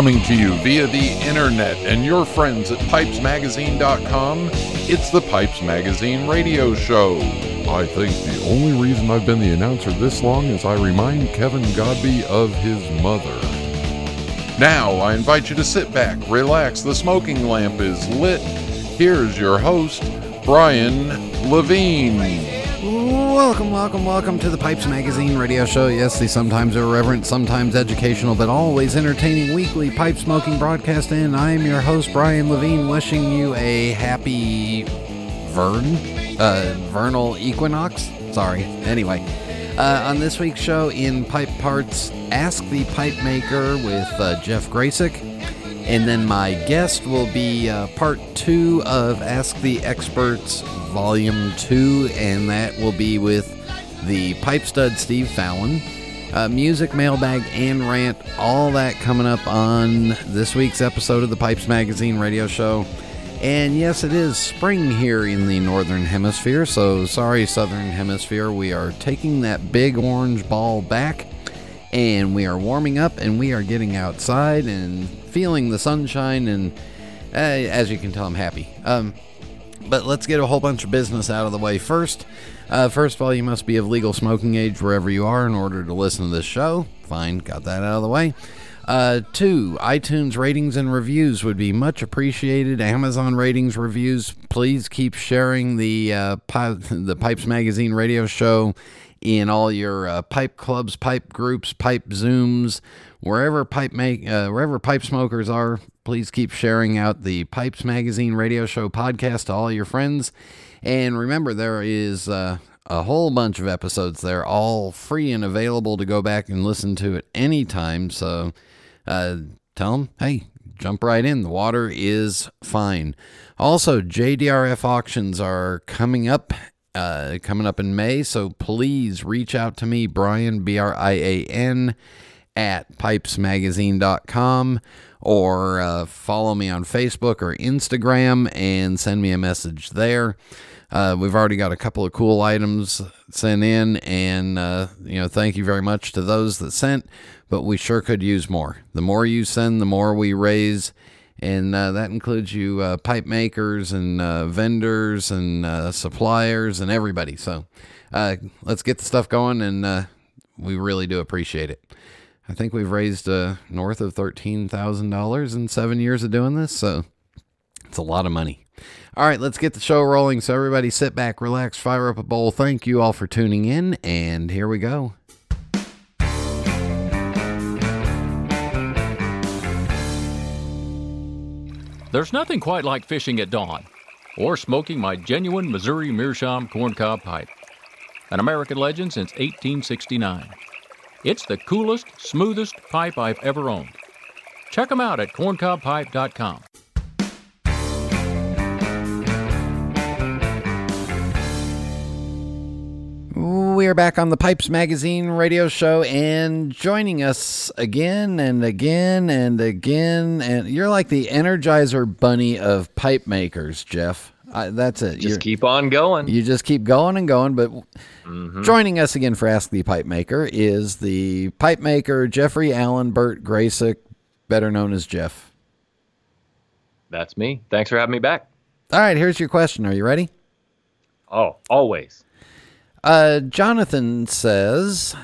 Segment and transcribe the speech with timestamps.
[0.00, 4.48] Coming to you via the internet and your friends at pipesmagazine.com,
[4.88, 7.18] it's the Pipes Magazine radio show.
[7.68, 11.60] I think the only reason I've been the announcer this long is I remind Kevin
[11.74, 13.38] Godbee of his mother.
[14.58, 18.40] Now, I invite you to sit back, relax, the smoking lamp is lit.
[18.40, 20.02] Here's your host,
[20.46, 21.08] Brian
[21.50, 22.59] Levine.
[23.40, 25.86] Welcome, welcome, welcome to the Pipes Magazine radio show.
[25.86, 31.10] Yes, the sometimes irreverent, sometimes educational, but always entertaining weekly pipe smoking broadcast.
[31.10, 34.82] And I'm your host, Brian Levine, wishing you a happy
[35.52, 35.96] Vern,
[36.38, 38.10] uh, vernal equinox.
[38.30, 38.64] Sorry.
[38.84, 39.24] Anyway,
[39.78, 44.68] uh, on this week's show in Pipe Parts, Ask the Pipe Maker with uh, Jeff
[44.68, 45.29] Gracik.
[45.86, 50.60] And then my guest will be uh, part two of Ask the Experts
[50.92, 53.56] Volume 2, and that will be with
[54.06, 55.80] the pipe stud Steve Fallon.
[56.32, 61.36] Uh, music, mailbag, and rant, all that coming up on this week's episode of the
[61.36, 62.86] Pipes Magazine radio show.
[63.40, 68.52] And yes, it is spring here in the Northern Hemisphere, so sorry, Southern Hemisphere.
[68.52, 71.26] We are taking that big orange ball back
[71.92, 76.72] and we are warming up and we are getting outside and feeling the sunshine and
[77.32, 79.14] uh, as you can tell i'm happy um,
[79.88, 82.26] but let's get a whole bunch of business out of the way first
[82.68, 85.54] uh, first of all you must be of legal smoking age wherever you are in
[85.54, 88.34] order to listen to this show fine got that out of the way
[88.90, 92.80] uh, two, iTunes ratings and reviews would be much appreciated.
[92.80, 94.34] Amazon ratings, reviews.
[94.48, 98.74] Please keep sharing the uh, pi- the Pipes Magazine radio show
[99.20, 102.80] in all your uh, pipe clubs, pipe groups, pipe zooms,
[103.20, 105.80] wherever pipe make uh, wherever pipe smokers are.
[106.04, 110.32] Please keep sharing out the Pipes Magazine radio show podcast to all your friends.
[110.82, 115.96] And remember, there is uh, a whole bunch of episodes there, all free and available
[115.98, 118.10] to go back and listen to at any time.
[118.10, 118.52] So
[119.06, 119.36] uh,
[119.76, 121.42] tell them, hey, jump right in.
[121.42, 123.14] The water is fine.
[123.58, 126.54] Also, JDRF auctions are coming up.
[126.94, 131.12] Uh, coming up in May, so please reach out to me, Brian, B R I
[131.12, 131.94] A N,
[132.56, 134.80] at pipesmagazine.com
[135.20, 140.36] or uh, follow me on Facebook or Instagram and send me a message there.
[140.90, 145.28] Uh, we've already got a couple of cool items sent in, and uh, you know,
[145.28, 147.06] thank you very much to those that sent.
[147.48, 148.78] But we sure could use more.
[148.92, 150.92] The more you send, the more we raise,
[151.40, 156.90] and uh, that includes you uh, pipe makers and uh, vendors and uh, suppliers and
[156.90, 157.36] everybody.
[157.36, 157.66] So
[158.12, 160.06] let's get the stuff going, and
[160.58, 161.82] we really do appreciate it.
[162.48, 163.28] I think we've raised
[163.68, 167.04] north of thirteen thousand dollars in seven years of doing this, so
[167.86, 168.66] it's a lot of money.
[169.16, 170.40] All right, let's get the show rolling.
[170.40, 172.50] So, everybody sit back, relax, fire up a bowl.
[172.52, 175.14] Thank you all for tuning in, and here we go.
[182.12, 183.84] There's nothing quite like fishing at dawn
[184.36, 187.48] or smoking my genuine Missouri Meerschaum corncob pipe,
[188.30, 190.48] an American legend since 1869.
[191.24, 193.90] It's the coolest, smoothest pipe I've ever owned.
[194.70, 196.62] Check them out at corncobpipe.com.
[203.80, 209.30] We are back on the Pipes Magazine radio show, and joining us again and again
[209.30, 214.34] and again, and you're like the Energizer Bunny of pipe makers, Jeff.
[214.44, 215.14] that's it.
[215.14, 216.28] Just you're, keep on going.
[216.28, 217.54] You just keep going and going.
[217.54, 218.64] But mm-hmm.
[218.64, 223.42] joining us again for Ask the Pipe Maker is the pipe maker Jeffrey Allen Burt
[223.42, 223.96] Gracik,
[224.48, 225.52] better known as Jeff.
[227.08, 227.62] That's me.
[227.70, 228.46] Thanks for having me back.
[228.92, 229.86] All right, here's your question.
[229.86, 230.28] Are you ready?
[231.30, 232.24] Oh, always.
[233.02, 235.16] Uh, Jonathan says,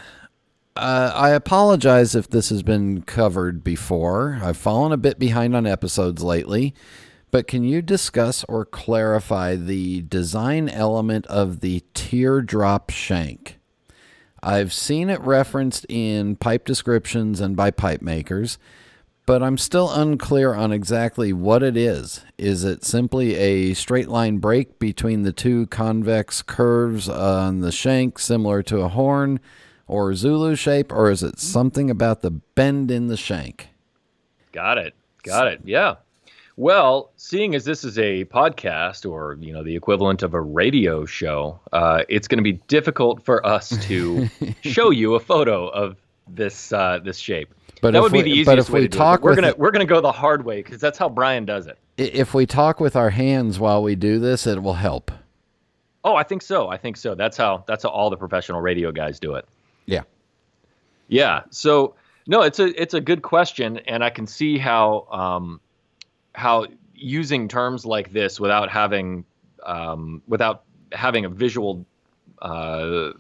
[0.77, 4.41] uh, I apologize if this has been covered before.
[4.43, 6.75] I've fallen a bit behind on episodes lately,
[7.31, 13.59] but can you discuss or clarify the design element of the teardrop shank?
[14.43, 18.59] I've seen it referenced in pipe descriptions and by pipe makers
[19.27, 22.25] but I'm still unclear on exactly what it is.
[22.39, 28.21] Is it simply a straight line break between the two convex curves on the shank,
[28.21, 29.41] similar to a horn
[29.89, 33.69] or Zulu shape, or is it something about the bend in the shank?
[34.53, 34.95] Got it.
[35.25, 35.61] Got it.
[35.65, 35.97] Yeah.
[36.57, 41.05] Well, seeing as this is a podcast or you know the equivalent of a radio
[41.05, 44.29] show, uh, it's going to be difficult for us to
[44.63, 45.97] show you a photo of
[46.29, 47.53] this uh, this shape.
[47.83, 49.23] But that would we, be the easiest way to do it.
[49.23, 51.79] We're gonna we're gonna go the hard way because that's how Brian does it.
[51.97, 55.11] If we talk with our hands while we do this, it will help.
[56.05, 56.69] Oh, I think so.
[56.69, 57.15] I think so.
[57.15, 59.47] That's how that's how all the professional radio guys do it.
[59.87, 60.03] Yeah.
[61.09, 61.43] Yeah.
[61.51, 61.95] So
[62.27, 65.61] No, it's a it's a good question, and I can see how um,
[66.35, 69.25] how using terms like this without having
[69.65, 71.87] um, without having a visual
[72.43, 73.13] uh,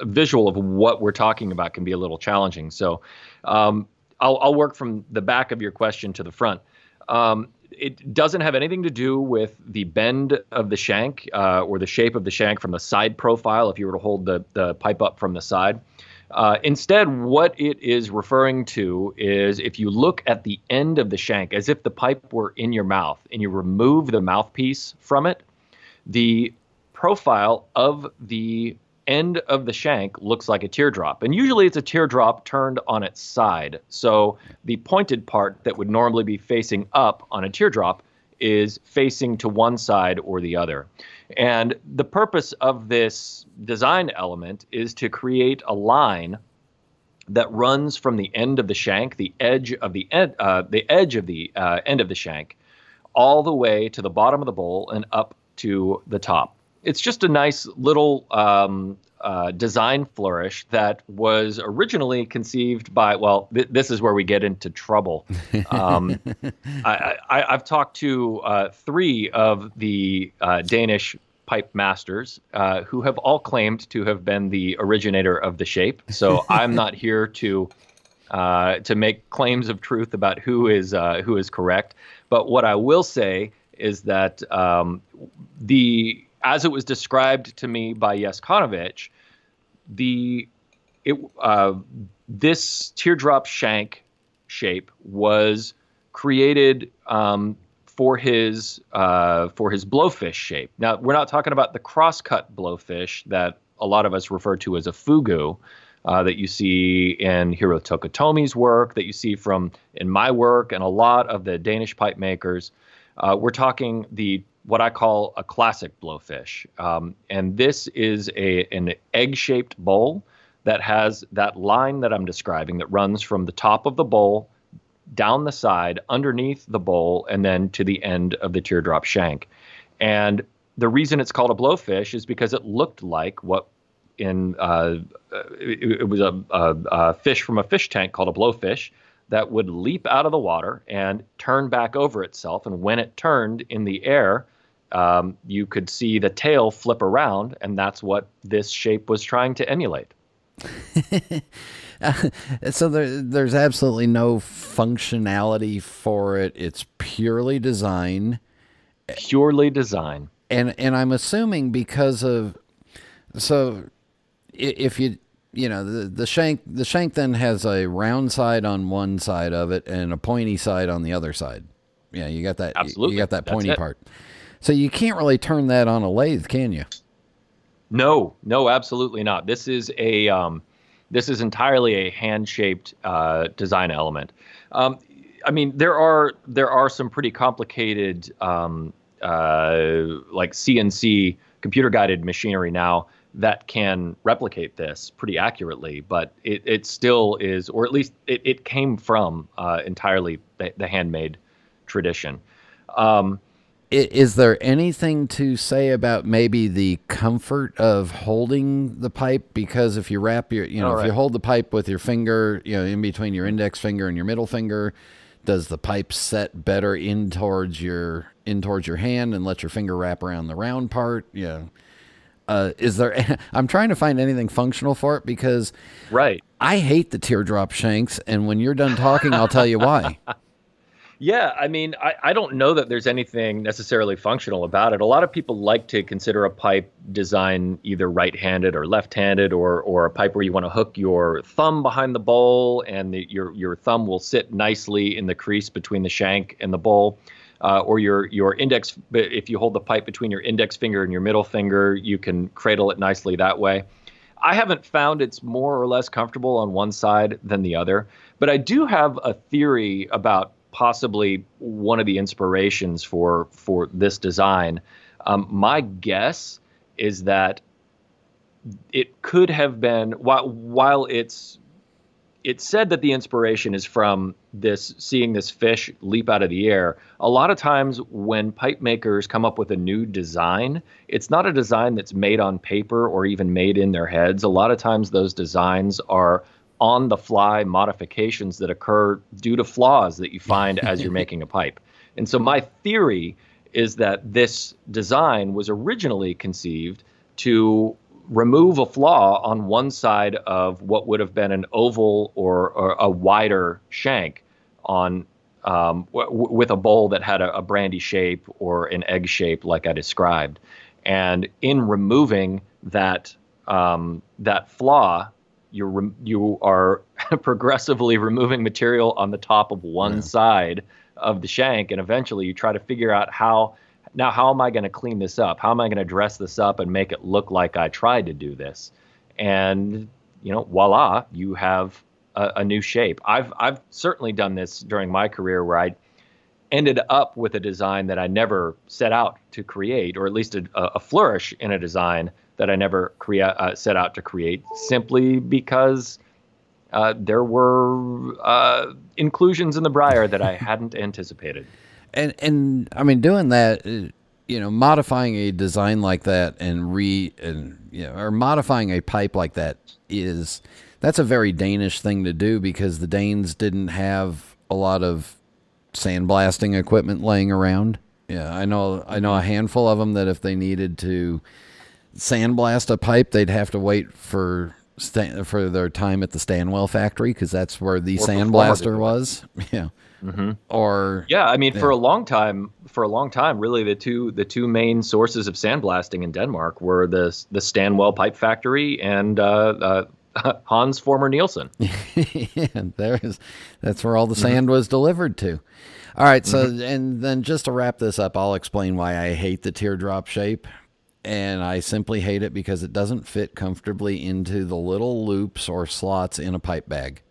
[0.00, 2.70] a visual of what we're talking about can be a little challenging.
[2.70, 3.00] So
[3.44, 3.88] um,
[4.24, 6.62] I'll, I'll, work from the back of your question to the front.
[7.08, 11.78] Um, it doesn't have anything to do with the bend of the shank uh, or
[11.78, 14.42] the shape of the shank from the side profile if you were to hold the,
[14.54, 15.78] the pipe up from the side.
[16.30, 21.10] Uh, instead, what it is referring to is if you look at the end of
[21.10, 24.94] the shank as if the pipe were in your mouth and you remove the mouthpiece
[25.00, 25.42] from it,
[26.06, 26.52] the
[26.92, 31.22] profile of the end of the shank looks like a teardrop.
[31.22, 33.80] And usually it's a teardrop turned on its side.
[33.88, 38.02] So the pointed part that would normally be facing up on a teardrop
[38.40, 40.86] is facing to one side or the other.
[41.36, 46.38] And the purpose of this design element is to create a line
[47.28, 50.88] that runs from the end of the shank, the edge of the end, uh, the
[50.90, 52.56] edge of the uh, end of the shank,
[53.14, 57.00] all the way to the bottom of the bowl and up to the top it's
[57.00, 63.16] just a nice little um, uh, design flourish that was originally conceived by.
[63.16, 65.26] Well, th- this is where we get into trouble.
[65.70, 66.20] Um,
[66.84, 71.16] I, have talked to uh, three of the uh, Danish
[71.46, 76.02] pipe masters uh, who have all claimed to have been the originator of the shape.
[76.10, 77.68] So I'm not here to.
[78.30, 81.94] Uh, to make claims of truth about who is uh, who is correct,
[82.30, 85.02] but what I will say is that um,
[85.60, 89.08] the as it was described to me by Jess Chonowitsch,
[89.88, 90.46] the
[91.04, 91.74] it uh,
[92.28, 94.04] this teardrop shank
[94.46, 95.74] shape was
[96.12, 97.56] created um,
[97.86, 100.70] for his uh, for his blowfish shape.
[100.78, 104.76] Now we're not talking about the crosscut blowfish that a lot of us refer to
[104.76, 105.56] as a fugu.
[106.06, 110.70] Uh, that you see in Hiro Tokutomi's work, that you see from in my work,
[110.70, 112.72] and a lot of the Danish pipe makers.
[113.16, 116.66] Uh, we're talking the what I call a classic blowfish.
[116.78, 120.22] Um, and this is a an egg-shaped bowl
[120.64, 124.48] that has that line that I'm describing that runs from the top of the bowl
[125.14, 129.48] down the side, underneath the bowl, and then to the end of the teardrop shank.
[130.00, 130.42] And
[130.78, 133.66] the reason it's called a blowfish is because it looked like what
[134.16, 134.96] in uh,
[135.60, 138.90] it, it, was a, a, a fish from a fish tank called a blowfish
[139.28, 142.66] that would leap out of the water and turn back over itself.
[142.66, 144.46] And when it turned in the air,
[144.94, 149.54] um, you could see the tail flip around, and that's what this shape was trying
[149.54, 150.14] to emulate.
[152.00, 152.12] uh,
[152.70, 156.52] so there, there's absolutely no functionality for it.
[156.54, 158.38] It's purely design.
[159.08, 160.30] Purely design.
[160.48, 162.56] And and I'm assuming because of
[163.36, 163.88] so
[164.52, 165.18] if you
[165.52, 169.52] you know the the shank the shank then has a round side on one side
[169.52, 171.64] of it and a pointy side on the other side.
[172.12, 172.74] Yeah, you got that.
[172.76, 173.98] Absolutely, you got that pointy part.
[174.64, 176.86] So you can't really turn that on a lathe, can you?
[177.90, 179.44] No, no, absolutely not.
[179.44, 180.62] This is a um,
[181.10, 184.32] this is entirely a hand-shaped uh, design element.
[184.72, 184.98] Um,
[185.44, 192.70] I mean, there are there are some pretty complicated um, uh, like CNC computer-guided machinery
[192.70, 198.14] now that can replicate this pretty accurately, but it, it still is, or at least
[198.26, 201.36] it, it came from uh, entirely the, the handmade
[201.86, 202.40] tradition.
[202.96, 203.40] Um,
[203.94, 209.54] is there anything to say about maybe the comfort of holding the pipe?
[209.54, 211.06] Because if you wrap your, you know, All if right.
[211.06, 214.16] you hold the pipe with your finger, you know, in between your index finger and
[214.16, 214.94] your middle finger,
[215.44, 219.70] does the pipe set better in towards your in towards your hand and let your
[219.70, 221.26] finger wrap around the round part?
[221.32, 221.64] Yeah.
[222.46, 223.38] Uh, is there?
[223.52, 225.72] I'm trying to find anything functional for it because,
[226.10, 226.42] right?
[226.60, 230.18] I hate the teardrop shanks, and when you're done talking, I'll tell you why.
[231.24, 235.00] Yeah, I mean, I, I don't know that there's anything necessarily functional about it.
[235.00, 239.80] A lot of people like to consider a pipe design either right-handed or left-handed, or
[239.84, 243.26] or a pipe where you want to hook your thumb behind the bowl and the,
[243.30, 247.18] your your thumb will sit nicely in the crease between the shank and the bowl.
[247.62, 251.10] Uh, or your your index, if you hold the pipe between your index finger and
[251.10, 253.82] your middle finger, you can cradle it nicely that way.
[254.42, 258.50] I haven't found it's more or less comfortable on one side than the other, but
[258.50, 264.80] I do have a theory about possibly one of the inspirations for for this design.
[265.24, 266.60] Um, my guess
[266.98, 267.60] is that
[268.92, 271.58] it could have been while while it's
[272.42, 276.68] it said that the inspiration is from this seeing this fish leap out of the
[276.68, 276.98] air.
[277.18, 281.46] A lot of times when pipe makers come up with a new design, it's not
[281.46, 284.42] a design that's made on paper or even made in their heads.
[284.42, 286.44] A lot of times those designs are
[286.80, 291.42] on the fly modifications that occur due to flaws that you find as you're making
[291.42, 291.80] a pipe.
[292.16, 293.36] And so my theory
[293.72, 297.02] is that this design was originally conceived
[297.36, 297.96] to
[298.28, 302.92] remove a flaw on one side of what would have been an oval or, or
[302.98, 304.44] a wider shank
[304.84, 305.26] on
[305.64, 309.64] um, w- with a bowl that had a, a brandy shape or an egg shape
[309.64, 310.60] like I described.
[311.04, 313.34] And in removing that
[313.66, 315.28] um, that flaw,
[315.74, 317.02] you're re- you are
[317.42, 320.20] progressively removing material on the top of one yeah.
[320.20, 320.82] side
[321.16, 323.76] of the shank, and eventually you try to figure out how.
[324.16, 325.58] Now, how am I going to clean this up?
[325.58, 328.26] How am I going to dress this up and make it look like I tried
[328.26, 328.92] to do this?
[329.40, 330.08] And
[330.44, 332.00] you know, voila, you have
[332.36, 333.20] a, a new shape.
[333.24, 335.96] I've I've certainly done this during my career where I
[336.70, 340.54] ended up with a design that I never set out to create, or at least
[340.54, 344.62] a, a flourish in a design that I never crea- uh, set out to create,
[344.74, 346.18] simply because
[346.92, 351.66] uh, there were uh, inclusions in the briar that I hadn't anticipated.
[352.12, 354.08] And and I mean, doing that, uh,
[354.46, 359.00] you know, modifying a design like that and re and you know, or modifying a
[359.00, 360.62] pipe like that is
[361.00, 365.36] that's a very Danish thing to do because the Danes didn't have a lot of
[365.92, 367.98] sandblasting equipment laying around.
[368.28, 369.04] Yeah, I know.
[369.06, 371.40] I know a handful of them that if they needed to
[372.16, 374.74] sandblast a pipe, they'd have to wait for
[375.44, 379.44] for their time at the Stanwell factory because that's where the or sandblaster was.
[379.72, 379.88] Yeah.
[380.24, 380.52] Mm-hmm.
[380.70, 381.80] Or yeah, I mean, yeah.
[381.80, 385.46] for a long time, for a long time, really, the two the two main sources
[385.46, 391.28] of sandblasting in Denmark were the the Stanwell pipe factory and uh, uh, Hans former
[391.28, 391.68] Nielsen.
[391.78, 392.66] yeah,
[392.96, 393.38] there's
[393.82, 394.42] that's where all the mm-hmm.
[394.42, 394.72] sand mm-hmm.
[394.72, 395.60] was delivered to.
[396.16, 396.80] All right, so mm-hmm.
[396.80, 400.66] and then just to wrap this up, I'll explain why I hate the teardrop shape.
[401.24, 405.86] And I simply hate it because it doesn't fit comfortably into the little loops or
[405.86, 407.22] slots in a pipe bag.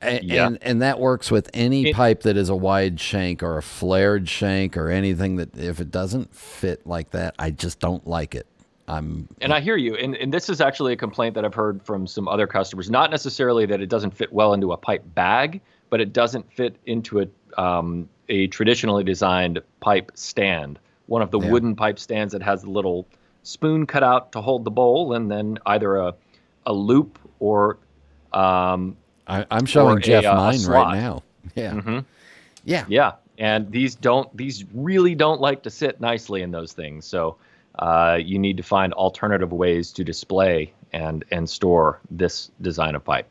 [0.00, 0.46] And, yeah.
[0.46, 3.62] and, and that works with any it, pipe that is a wide shank or a
[3.62, 8.34] flared shank or anything that if it doesn't fit like that, I just don't like
[8.34, 8.46] it.
[8.88, 11.82] I'm and I hear you, and, and this is actually a complaint that I've heard
[11.82, 12.88] from some other customers.
[12.88, 15.60] Not necessarily that it doesn't fit well into a pipe bag,
[15.90, 20.78] but it doesn't fit into a um, a traditionally designed pipe stand.
[21.06, 21.50] One of the yeah.
[21.50, 23.06] wooden pipe stands that has a little
[23.42, 26.14] spoon cut out to hold the bowl, and then either a
[26.66, 27.78] a loop or
[28.32, 28.96] um,
[29.26, 31.22] I, am showing Jeff a, mine right now.
[31.54, 31.98] Yeah, mm-hmm.
[32.64, 33.12] yeah, yeah.
[33.38, 37.04] And these don't these really don't like to sit nicely in those things.
[37.04, 37.36] So
[37.78, 43.04] uh, you need to find alternative ways to display and and store this design of
[43.04, 43.30] pipe.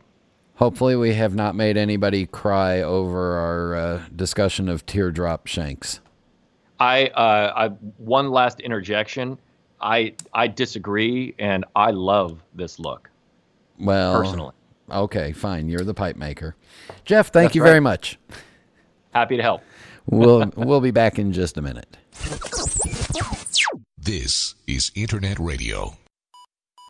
[0.56, 6.00] Hopefully, we have not made anybody cry over our uh, discussion of teardrop shanks.
[6.80, 7.68] I, uh, I
[7.98, 9.38] one last interjection.
[9.82, 13.10] I I disagree, and I love this look.
[13.80, 14.54] Well, personally,
[14.90, 15.68] okay, fine.
[15.70, 16.56] You're the pipe maker,
[17.04, 17.28] Jeff.
[17.32, 17.70] Thank That's you right.
[17.70, 18.18] very much.
[19.14, 19.62] Happy to help.
[20.06, 21.98] we'll we'll be back in just a minute.
[23.98, 25.98] This is Internet Radio.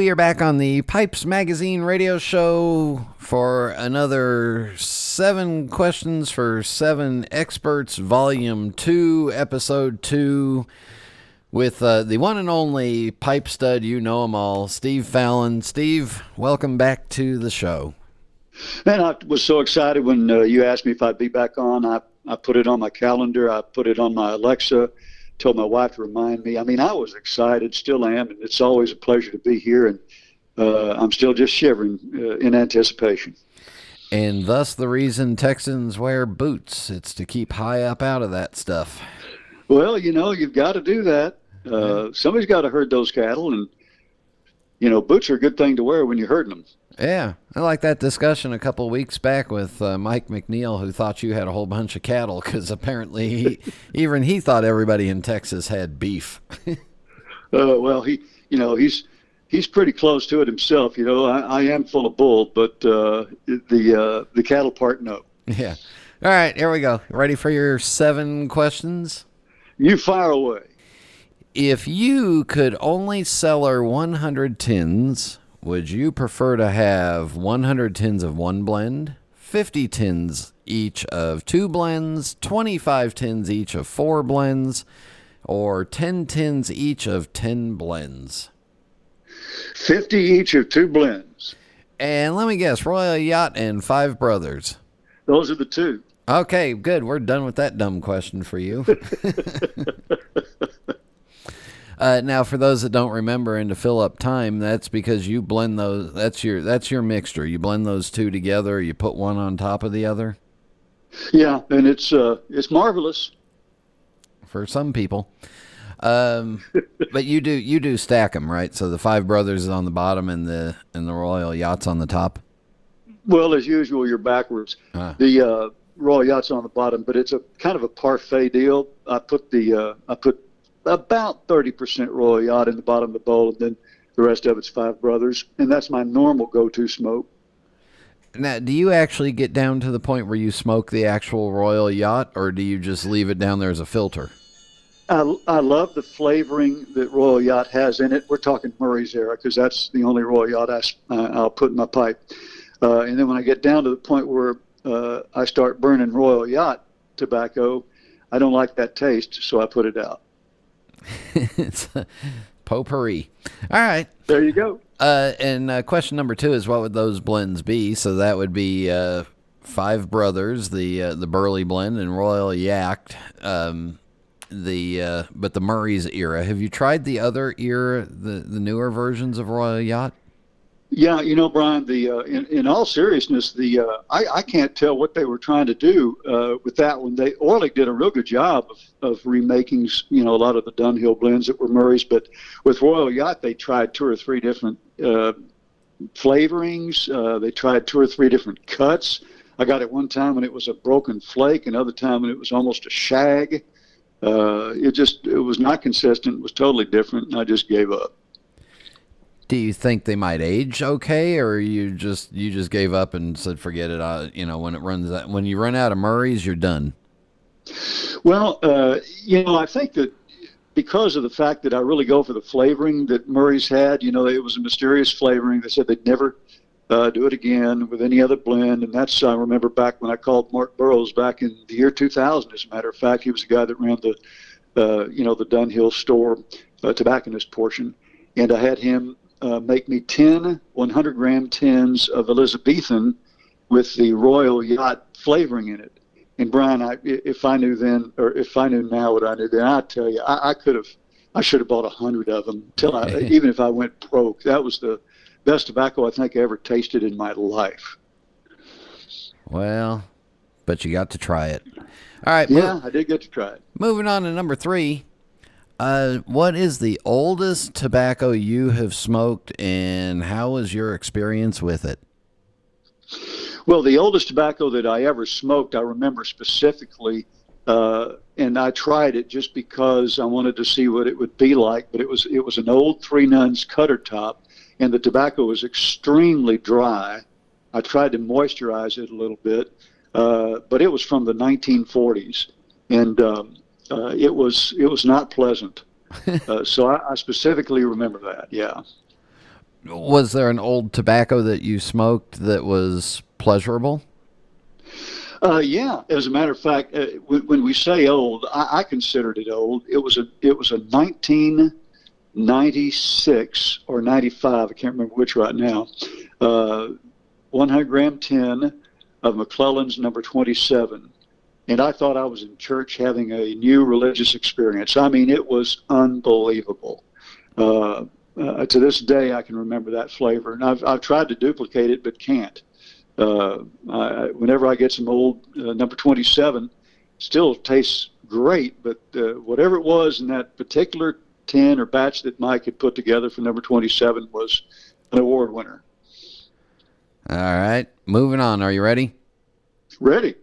[0.00, 7.26] We are back on the Pipes Magazine radio show for another Seven Questions for Seven
[7.30, 10.66] Experts, Volume 2, Episode 2,
[11.52, 15.60] with uh, the one and only pipe stud, you know him all, Steve Fallon.
[15.60, 17.92] Steve, welcome back to the show.
[18.86, 21.84] Man, I was so excited when uh, you asked me if I'd be back on.
[21.84, 24.88] I, I put it on my calendar, I put it on my Alexa
[25.40, 26.58] told my wife to remind me.
[26.58, 29.86] I mean, I was excited, still am, and it's always a pleasure to be here.
[29.86, 29.98] And
[30.56, 33.34] uh, I'm still just shivering uh, in anticipation.
[34.12, 36.90] And thus the reason Texans wear boots.
[36.90, 39.00] It's to keep high up out of that stuff.
[39.68, 41.38] Well, you know, you've got to do that.
[41.64, 43.68] Uh, somebody's got to herd those cattle, and
[44.78, 46.64] you know, boots are a good thing to wear when you're herding them.
[47.00, 50.92] Yeah, I like that discussion a couple of weeks back with uh, Mike McNeil, who
[50.92, 53.58] thought you had a whole bunch of cattle because apparently he,
[53.94, 56.42] even he thought everybody in Texas had beef.
[56.68, 56.76] uh,
[57.52, 59.04] well, he, you know, he's
[59.48, 60.98] he's pretty close to it himself.
[60.98, 65.02] You know, I, I am full of bull, but uh, the uh, the cattle part,
[65.02, 65.24] no.
[65.46, 65.76] Yeah.
[66.22, 67.00] All right, here we go.
[67.08, 69.24] Ready for your seven questions?
[69.78, 70.60] You fire away.
[71.54, 78.36] If you could only cellar 100 tins, would you prefer to have 100 tins of
[78.36, 84.84] one blend, 50 tins each of two blends, 25 tins each of four blends,
[85.44, 88.50] or 10 tins each of 10 blends?
[89.74, 91.54] 50 each of two blends.
[91.98, 94.78] And let me guess, Royal Yacht and Five Brothers.
[95.26, 96.02] Those are the two.
[96.26, 97.04] Okay, good.
[97.04, 98.86] We're done with that dumb question for you.
[102.00, 105.42] uh, now, for those that don't remember, and to fill up time, that's because you
[105.42, 106.14] blend those.
[106.14, 107.44] That's your that's your mixture.
[107.44, 108.80] You blend those two together.
[108.80, 110.38] You put one on top of the other.
[111.30, 113.32] Yeah, and it's uh, it's marvelous
[114.46, 115.30] for some people.
[116.00, 116.64] Um,
[117.12, 118.74] but you do you do stack them right.
[118.74, 121.98] So the Five Brothers is on the bottom, and the and the Royal Yacht's on
[121.98, 122.38] the top.
[123.26, 124.78] Well, as usual, you're backwards.
[124.94, 125.14] Ah.
[125.18, 128.88] The uh, Royal Yacht's on the bottom, but it's a kind of a parfait deal.
[129.06, 130.42] I put the uh, I put
[130.86, 133.76] about 30% Royal Yacht in the bottom of the bowl, and then
[134.16, 137.26] the rest of it's Five Brothers, and that's my normal go-to smoke.
[138.34, 141.90] Now, do you actually get down to the point where you smoke the actual Royal
[141.90, 144.30] Yacht, or do you just leave it down there as a filter?
[145.08, 148.24] I, I love the flavoring that Royal Yacht has in it.
[148.28, 150.80] We're talking Murray's era because that's the only Royal Yacht I,
[151.12, 152.22] uh, I'll put in my pipe.
[152.80, 156.12] Uh, and then when I get down to the point where uh, I start burning
[156.12, 156.84] Royal Yacht
[157.16, 157.84] tobacco,
[158.30, 160.22] I don't like that taste, so I put it out.
[161.34, 161.88] it's
[162.64, 163.30] potpourri.
[163.70, 164.06] All right.
[164.26, 164.80] There you go.
[164.98, 167.94] Uh, and uh, question number two is what would those blends be?
[167.94, 169.24] So that would be uh,
[169.60, 173.16] Five Brothers, the uh, the Burley blend, and Royal Yacht.
[173.40, 173.98] Um,
[174.50, 176.44] the uh, but the Murray's era.
[176.44, 180.12] Have you tried the other era, the the newer versions of Royal Yacht?
[180.92, 181.86] Yeah, you know, Brian.
[181.86, 185.38] The uh, in, in all seriousness, the uh, I, I can't tell what they were
[185.38, 187.14] trying to do uh, with that one.
[187.14, 190.64] They Orlik did a real good job of, of remaking, you know, a lot of
[190.64, 192.28] the Dunhill blends that were Murray's, but
[192.64, 195.32] with Royal Yacht, they tried two or three different uh,
[196.14, 197.08] flavorings.
[197.08, 199.20] Uh, they tried two or three different cuts.
[199.60, 202.38] I got it one time when it was a broken flake, another time when it
[202.38, 203.62] was almost a shag.
[204.24, 206.38] Uh, it just it was not consistent.
[206.38, 208.16] It was totally different, and I just gave up.
[209.50, 213.36] Do you think they might age okay, or you just you just gave up and
[213.36, 214.00] said forget it?
[214.00, 216.92] I, you know, when it runs out, when you run out of Murray's, you're done.
[218.22, 220.12] Well, uh, you know, I think that
[220.74, 224.12] because of the fact that I really go for the flavoring that Murray's had, you
[224.12, 225.62] know, it was a mysterious flavoring.
[225.62, 226.36] They said they'd never
[226.88, 230.16] uh, do it again with any other blend, and that's I remember back when I
[230.16, 232.52] called Mark Burrows back in the year 2000.
[232.52, 234.14] As a matter of fact, he was the guy that ran the,
[234.76, 236.38] uh, you know, the Dunhill store
[236.84, 237.96] uh, tobacconist portion,
[238.36, 243.16] and I had him uh, make me 10 100 gram tins of Elizabethan
[243.68, 245.98] with the Royal Yacht flavoring in it.
[246.38, 249.48] And Brian, I, if I knew then, or if I knew now what I knew
[249.48, 250.86] then, I tell you, I, I could have,
[251.34, 252.72] I should have bought a hundred of them.
[252.76, 255.00] Till I, even if I went broke, that was the
[255.44, 257.96] best tobacco I think I ever tasted in my life.
[259.48, 260.04] Well,
[260.64, 261.62] but you got to try it.
[261.76, 261.84] All
[262.32, 262.48] right.
[262.48, 263.62] Yeah, move, I did get to try it.
[263.78, 265.04] Moving on to number three.
[265.80, 271.86] Uh, what is the oldest tobacco you have smoked, and how was your experience with
[271.86, 271.98] it?
[273.64, 277.24] Well, the oldest tobacco that I ever smoked, I remember specifically,
[277.66, 281.54] uh, and I tried it just because I wanted to see what it would be
[281.54, 281.90] like.
[281.90, 284.44] But it was it was an old Three Nuns cutter top,
[284.80, 287.20] and the tobacco was extremely dry.
[287.72, 289.72] I tried to moisturize it a little bit,
[290.14, 292.48] uh, but it was from the 1940s,
[292.90, 293.56] and um,
[293.90, 295.84] uh, it was it was not pleasant.
[296.48, 298.48] uh, so I, I, specifically remember that.
[298.50, 298.80] Yeah.
[299.86, 304.02] Was there an old tobacco that you smoked that was pleasurable?
[305.42, 306.02] Uh, yeah.
[306.10, 309.48] As a matter of fact, uh, when, when, we say old, I, I, considered it
[309.48, 309.84] old.
[309.88, 314.70] It was a it was a 1996 or 95.
[314.70, 315.86] I can't remember which right now.
[316.40, 316.88] Uh,
[317.50, 318.80] 100 gram tin
[319.22, 321.10] of McClelland's number 27
[321.68, 324.96] and I thought I was in church having a new religious experience.
[324.96, 327.04] I mean, it was unbelievable.
[327.56, 328.04] Uh,
[328.40, 331.90] uh, to this day, I can remember that flavor, and I've, I've tried to duplicate
[331.90, 332.62] it, but can't.
[333.18, 336.70] Uh, I, whenever I get some old uh, number 27,
[337.18, 342.38] still tastes great, but uh, whatever it was in that particular tin or batch that
[342.40, 344.62] Mike had put together for number 27 was
[345.12, 345.82] an award winner.
[347.28, 348.62] All right, moving on.
[348.62, 349.14] Are you ready?
[350.00, 350.34] Ready.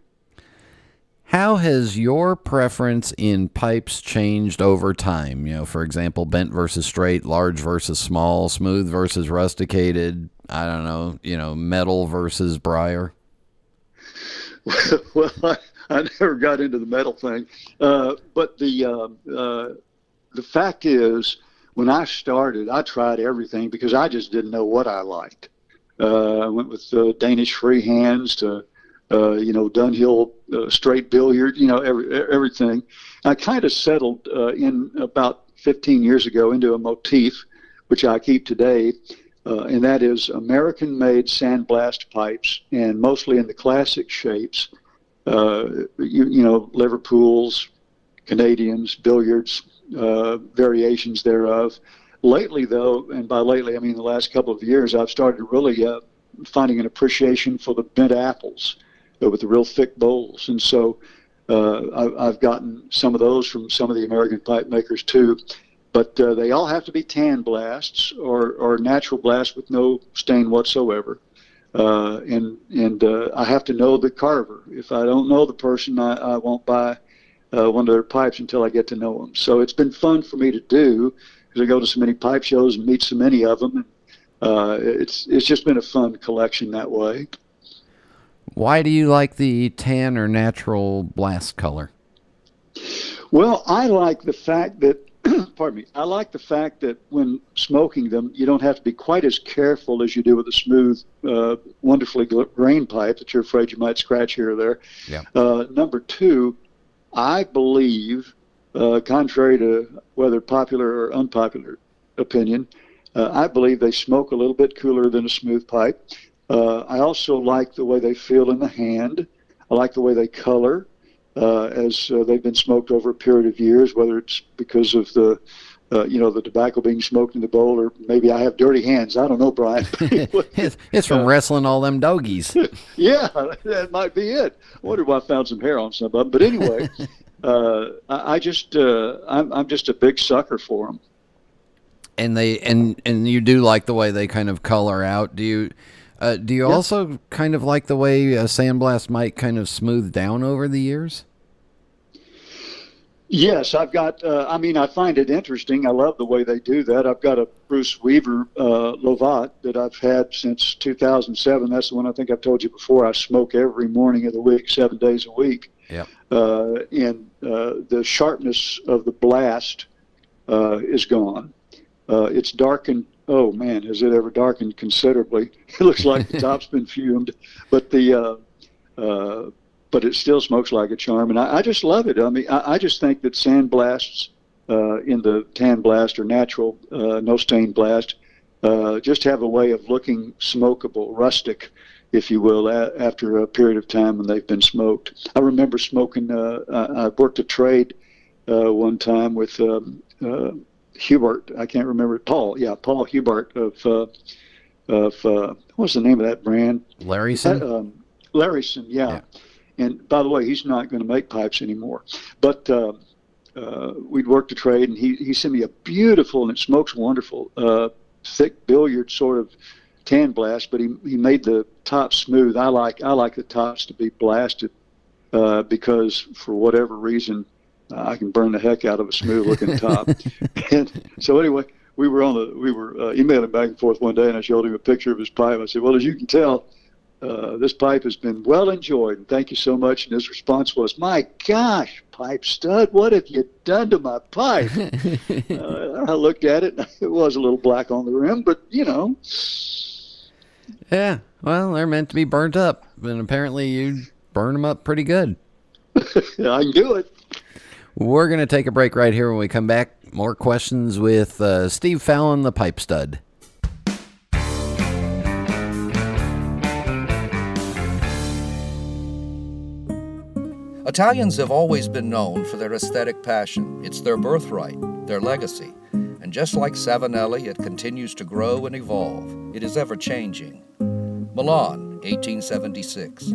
[1.28, 5.46] How has your preference in pipes changed over time?
[5.46, 10.30] You know, for example, bent versus straight, large versus small, smooth versus rusticated.
[10.48, 13.12] I don't know, you know, metal versus briar.
[15.14, 15.58] well, I,
[15.90, 17.46] I, never got into the metal thing,
[17.78, 19.74] uh, but the uh, uh,
[20.32, 21.36] the fact is,
[21.74, 25.50] when I started, I tried everything because I just didn't know what I liked.
[26.00, 28.64] Uh, I went with uh, Danish free hands to
[29.10, 32.82] uh, you know, Dunhill uh, straight billiard, you know, every, everything.
[33.24, 37.34] I kind of settled uh, in about 15 years ago into a motif,
[37.88, 38.92] which I keep today,
[39.46, 44.68] uh, and that is American-made sandblast pipes, and mostly in the classic shapes.
[45.26, 47.68] Uh, you, you know, Liverpools,
[48.24, 49.62] Canadians, billiards,
[49.96, 51.78] uh, variations thereof.
[52.22, 55.84] Lately, though, and by lately I mean the last couple of years, I've started really
[56.46, 58.76] finding an appreciation for the bent apples
[59.20, 60.48] with the real thick bowls.
[60.48, 60.98] And so
[61.48, 65.38] uh, I, have gotten some of those from some of the American pipe makers too.
[65.92, 70.00] But uh, they all have to be tan blasts or, or natural blasts with no
[70.14, 71.20] stain whatsoever.
[71.74, 74.62] Uh, and and uh, I have to know the carver.
[74.70, 76.96] If I don't know the person, I, I won't buy
[77.56, 79.34] uh, one of their pipes until I get to know them.
[79.34, 81.14] So it's been fun for me to do
[81.48, 83.76] because I go to so many pipe shows and meet so many of them.
[83.76, 83.84] And,
[84.40, 87.26] uh, it's it's just been a fun collection that way.
[88.54, 91.90] Why do you like the tan or natural blast color?
[93.30, 95.04] Well, I like the fact that,
[95.56, 98.92] pardon me, I like the fact that when smoking them, you don't have to be
[98.92, 103.42] quite as careful as you do with a smooth, uh, wonderfully grained pipe that you're
[103.42, 104.80] afraid you might scratch here or there.
[105.06, 105.22] Yeah.
[105.34, 106.56] Uh, number two,
[107.12, 108.34] I believe,
[108.74, 111.78] uh, contrary to whether popular or unpopular
[112.16, 112.66] opinion,
[113.14, 116.10] uh, I believe they smoke a little bit cooler than a smooth pipe.
[116.50, 119.26] Uh, I also like the way they feel in the hand.
[119.70, 120.86] I like the way they color
[121.36, 125.12] uh, as uh, they've been smoked over a period of years, whether it's because of
[125.12, 125.40] the
[125.90, 128.82] uh, you know, the tobacco being smoked in the bowl, or maybe I have dirty
[128.82, 129.16] hands.
[129.16, 129.86] I don't know, Brian.
[130.00, 132.54] it's, it's, from uh, wrestling all them doggies.
[132.96, 133.28] yeah,
[133.64, 134.58] that might be it.
[134.74, 136.30] I wonder why I found some hair on some of them.
[136.30, 136.88] But anyway,
[137.42, 141.00] uh, I, I, just, uh, I'm, I'm just a big sucker for them.
[142.18, 145.36] And they, and and you do like the way they kind of color out.
[145.36, 145.70] Do you?
[146.20, 150.12] Uh, do you also kind of like the way a sandblast might kind of smooth
[150.12, 151.24] down over the years?
[153.30, 154.24] Yes, I've got.
[154.24, 155.86] Uh, I mean, I find it interesting.
[155.86, 157.06] I love the way they do that.
[157.06, 161.68] I've got a Bruce Weaver uh, Lovat that I've had since 2007.
[161.68, 163.04] That's the one I think I've told you before.
[163.04, 165.70] I smoke every morning of the week, seven days a week.
[165.90, 166.06] Yeah.
[166.30, 169.86] Uh, and uh, the sharpness of the blast
[170.48, 171.52] uh, is gone.
[172.08, 175.50] Uh, it's darkened oh man, has it ever darkened considerably?
[175.68, 177.30] It looks like the top's been fumed,
[177.70, 179.50] but the uh, uh,
[179.90, 182.18] but it still smokes like a charm, and I, I just love it.
[182.18, 184.30] I mean, I, I just think that sand blasts
[184.68, 188.16] uh, in the tan blast or natural uh, no stain blast
[188.62, 191.70] uh, just have a way of looking smokable, rustic,
[192.12, 195.28] if you will, a- after a period of time when they've been smoked.
[195.36, 196.30] I remember smoking.
[196.30, 197.94] Uh, I, I worked a trade
[198.50, 199.58] uh, one time with.
[199.60, 200.50] Um, uh,
[200.98, 201.50] Hubert.
[201.56, 202.58] I can't remember Paul.
[202.58, 204.06] Yeah, Paul Hubert of uh,
[204.88, 206.84] of uh, what's the name of that brand?
[207.00, 207.62] Larryson.
[207.62, 208.86] Uh, um, Larryson.
[208.88, 209.08] Yeah.
[209.08, 209.20] yeah.
[209.78, 212.02] And by the way, he's not going to make pipes anymore.
[212.40, 212.94] But uh,
[213.54, 216.94] uh, we'd worked a trade, and he he sent me a beautiful and it smokes
[216.94, 217.90] wonderful, uh,
[218.24, 219.50] thick billiard sort of
[220.04, 220.70] tan blast.
[220.70, 222.56] But he he made the top smooth.
[222.56, 224.70] I like I like the tops to be blasted
[225.32, 227.44] uh, because for whatever reason
[227.94, 230.08] I can burn the heck out of a smooth looking top.
[230.72, 231.64] and so anyway,
[231.96, 234.40] we were on the we were uh, emailing back and forth one day, and I
[234.40, 235.60] showed him a picture of his pipe.
[235.60, 236.64] I said, "Well, as you can tell,
[237.20, 240.76] uh, this pipe has been well enjoyed, and thank you so much." And his response
[240.76, 244.70] was, "My gosh, pipe stud, what have you done to my pipe?"
[245.50, 248.84] uh, I looked at it; it was a little black on the rim, but you
[248.84, 249.16] know.
[250.92, 255.02] Yeah, well, they're meant to be burnt up, and apparently you burn them up pretty
[255.02, 255.34] good.
[255.96, 257.12] I can do it.
[258.00, 260.14] We're going to take a break right here when we come back.
[260.14, 263.18] More questions with uh, Steve Fallon, the pipe stud.
[270.86, 273.84] Italians have always been known for their aesthetic passion.
[273.84, 275.74] It's their birthright, their legacy.
[275.92, 279.56] And just like Savinelli, it continues to grow and evolve.
[279.56, 280.62] It is ever changing.
[281.34, 283.34] Milan, 1876.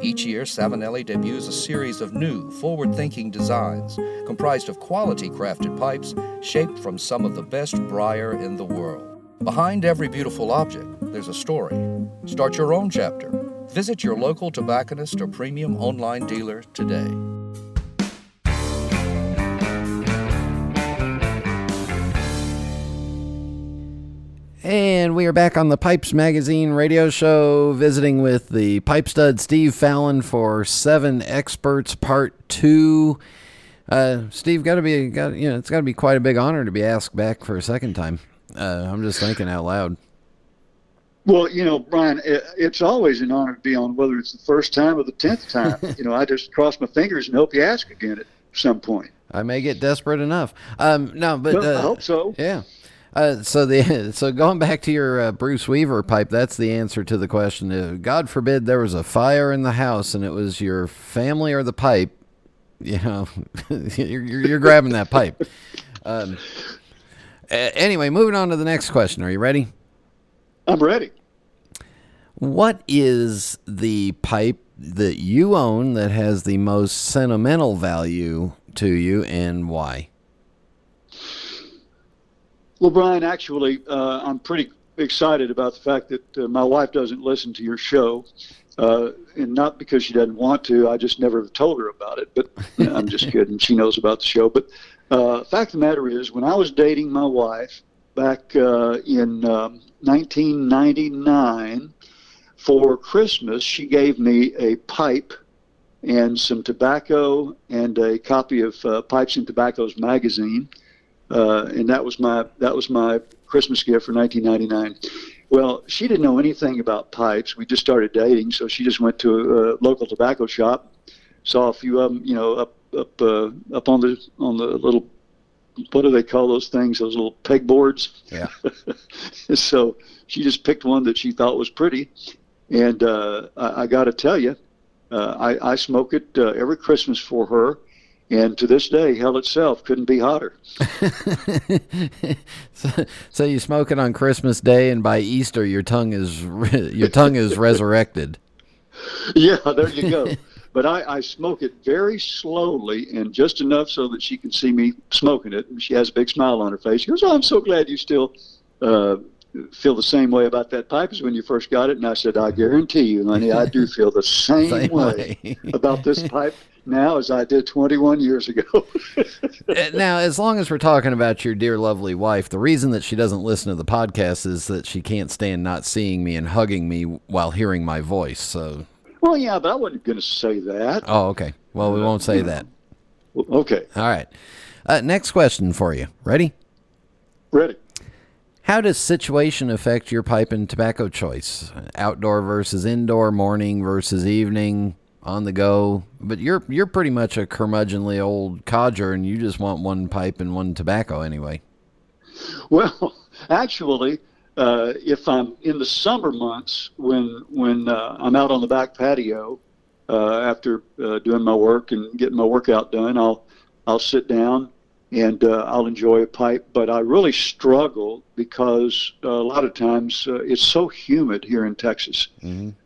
[0.00, 5.78] Each year, Savinelli debuts a series of new, forward thinking designs comprised of quality crafted
[5.78, 9.22] pipes shaped from some of the best briar in the world.
[9.42, 11.76] Behind every beautiful object, there's a story.
[12.26, 13.30] Start your own chapter.
[13.70, 17.37] Visit your local tobacconist or premium online dealer today.
[24.68, 29.40] And we are back on the Pipes Magazine radio show, visiting with the pipe stud
[29.40, 33.18] Steve Fallon for Seven Experts Part Two.
[33.88, 36.36] Uh, Steve, got to be, got you know, it's got to be quite a big
[36.36, 38.18] honor to be asked back for a second time.
[38.54, 39.96] Uh, I'm just thinking out loud.
[41.24, 44.44] Well, you know, Brian, it, it's always an honor to be on, whether it's the
[44.44, 45.78] first time or the tenth time.
[45.96, 49.12] you know, I just cross my fingers and hope you ask again at some point.
[49.30, 50.52] I may get desperate enough.
[50.78, 52.34] Um, no, but Well, I uh, hope so.
[52.38, 52.64] Yeah.
[53.14, 57.04] Uh, so the so going back to your uh, Bruce Weaver pipe, that's the answer
[57.04, 57.72] to the question.
[57.72, 61.52] Uh, God forbid there was a fire in the house and it was your family
[61.52, 62.12] or the pipe.
[62.80, 63.28] You know,
[63.70, 65.42] you're, you're, you're grabbing that pipe.
[66.04, 66.38] Um,
[67.50, 69.22] anyway, moving on to the next question.
[69.22, 69.68] Are you ready?
[70.66, 71.10] I'm ready.
[72.34, 79.24] What is the pipe that you own that has the most sentimental value to you,
[79.24, 80.07] and why?
[82.80, 87.20] Well, Brian, actually, uh, I'm pretty excited about the fact that uh, my wife doesn't
[87.20, 88.24] listen to your show,
[88.78, 90.88] uh, and not because she doesn't want to.
[90.88, 92.32] I just never told her about it.
[92.36, 93.58] But I'm just kidding.
[93.58, 94.48] She knows about the show.
[94.48, 94.68] But
[95.10, 97.82] uh, fact of the matter is, when I was dating my wife
[98.14, 101.92] back uh, in um, 1999
[102.56, 105.32] for Christmas, she gave me a pipe
[106.04, 110.68] and some tobacco and a copy of uh, Pipes and Tobaccos magazine
[111.30, 114.96] uh, and that was my that was my Christmas gift for 1999.
[115.50, 117.56] Well, she didn't know anything about pipes.
[117.56, 120.92] We just started dating, so she just went to a, local tobacco shop,
[121.44, 124.66] saw a few of them, you know, up up uh, up on the on the
[124.66, 125.06] little
[125.92, 126.98] what do they call those things?
[126.98, 128.08] Those little pegboards.
[128.30, 128.48] Yeah.
[129.54, 132.10] so she just picked one that she thought was pretty,
[132.70, 134.56] and uh, I, I got to tell you,
[135.10, 137.78] uh, I, I smoke it uh, every Christmas for her,
[138.30, 140.54] and to this day, hell itself couldn't be hotter.
[142.74, 142.90] so,
[143.30, 147.36] so you smoke it on Christmas Day, and by Easter, your tongue is your tongue
[147.36, 148.38] is resurrected.
[149.34, 150.26] yeah, there you go.
[150.72, 154.72] but I, I smoke it very slowly and just enough so that she can see
[154.72, 155.68] me smoking it.
[155.68, 157.02] And she has a big smile on her face.
[157.02, 158.34] She goes, "Oh, I'm so glad you still
[158.82, 159.16] uh,
[159.72, 162.14] feel the same way about that pipe as when you first got it." And I
[162.14, 165.56] said, "I guarantee you, honey, I do feel the same, Same way, way.
[165.74, 166.54] about this pipe
[166.86, 168.62] now as I did 21 years ago."
[169.68, 173.04] Uh, now, as long as we're talking about your dear, lovely wife, the reason that
[173.04, 176.48] she doesn't listen to the podcast is that she can't stand not seeing me and
[176.48, 178.40] hugging me while hearing my voice.
[178.40, 178.86] So,
[179.20, 181.04] well, yeah, but I wasn't going to say that.
[181.06, 181.52] oh, okay.
[181.74, 182.64] Well, we won't say that.
[183.36, 184.26] Okay, All right.
[184.86, 186.06] Uh, next question for you.
[186.24, 186.54] Ready?
[187.52, 187.76] ready.
[188.68, 191.72] How does situation affect your pipe and tobacco choice?
[191.94, 196.04] Outdoor versus indoor, morning versus evening, on the go.
[196.20, 200.42] But you're you're pretty much a curmudgeonly old codger, and you just want one pipe
[200.42, 201.62] and one tobacco anyway.
[202.68, 203.14] Well,
[203.48, 204.18] actually,
[204.58, 208.92] uh, if I'm in the summer months when when uh, I'm out on the back
[208.92, 209.58] patio
[210.10, 213.46] uh, after uh, doing my work and getting my workout done, I'll
[213.86, 214.68] I'll sit down
[215.10, 216.68] and uh, I'll enjoy a pipe.
[216.72, 221.66] But I really struggle because uh, a lot of times uh, it's so humid here
[221.66, 222.28] in Texas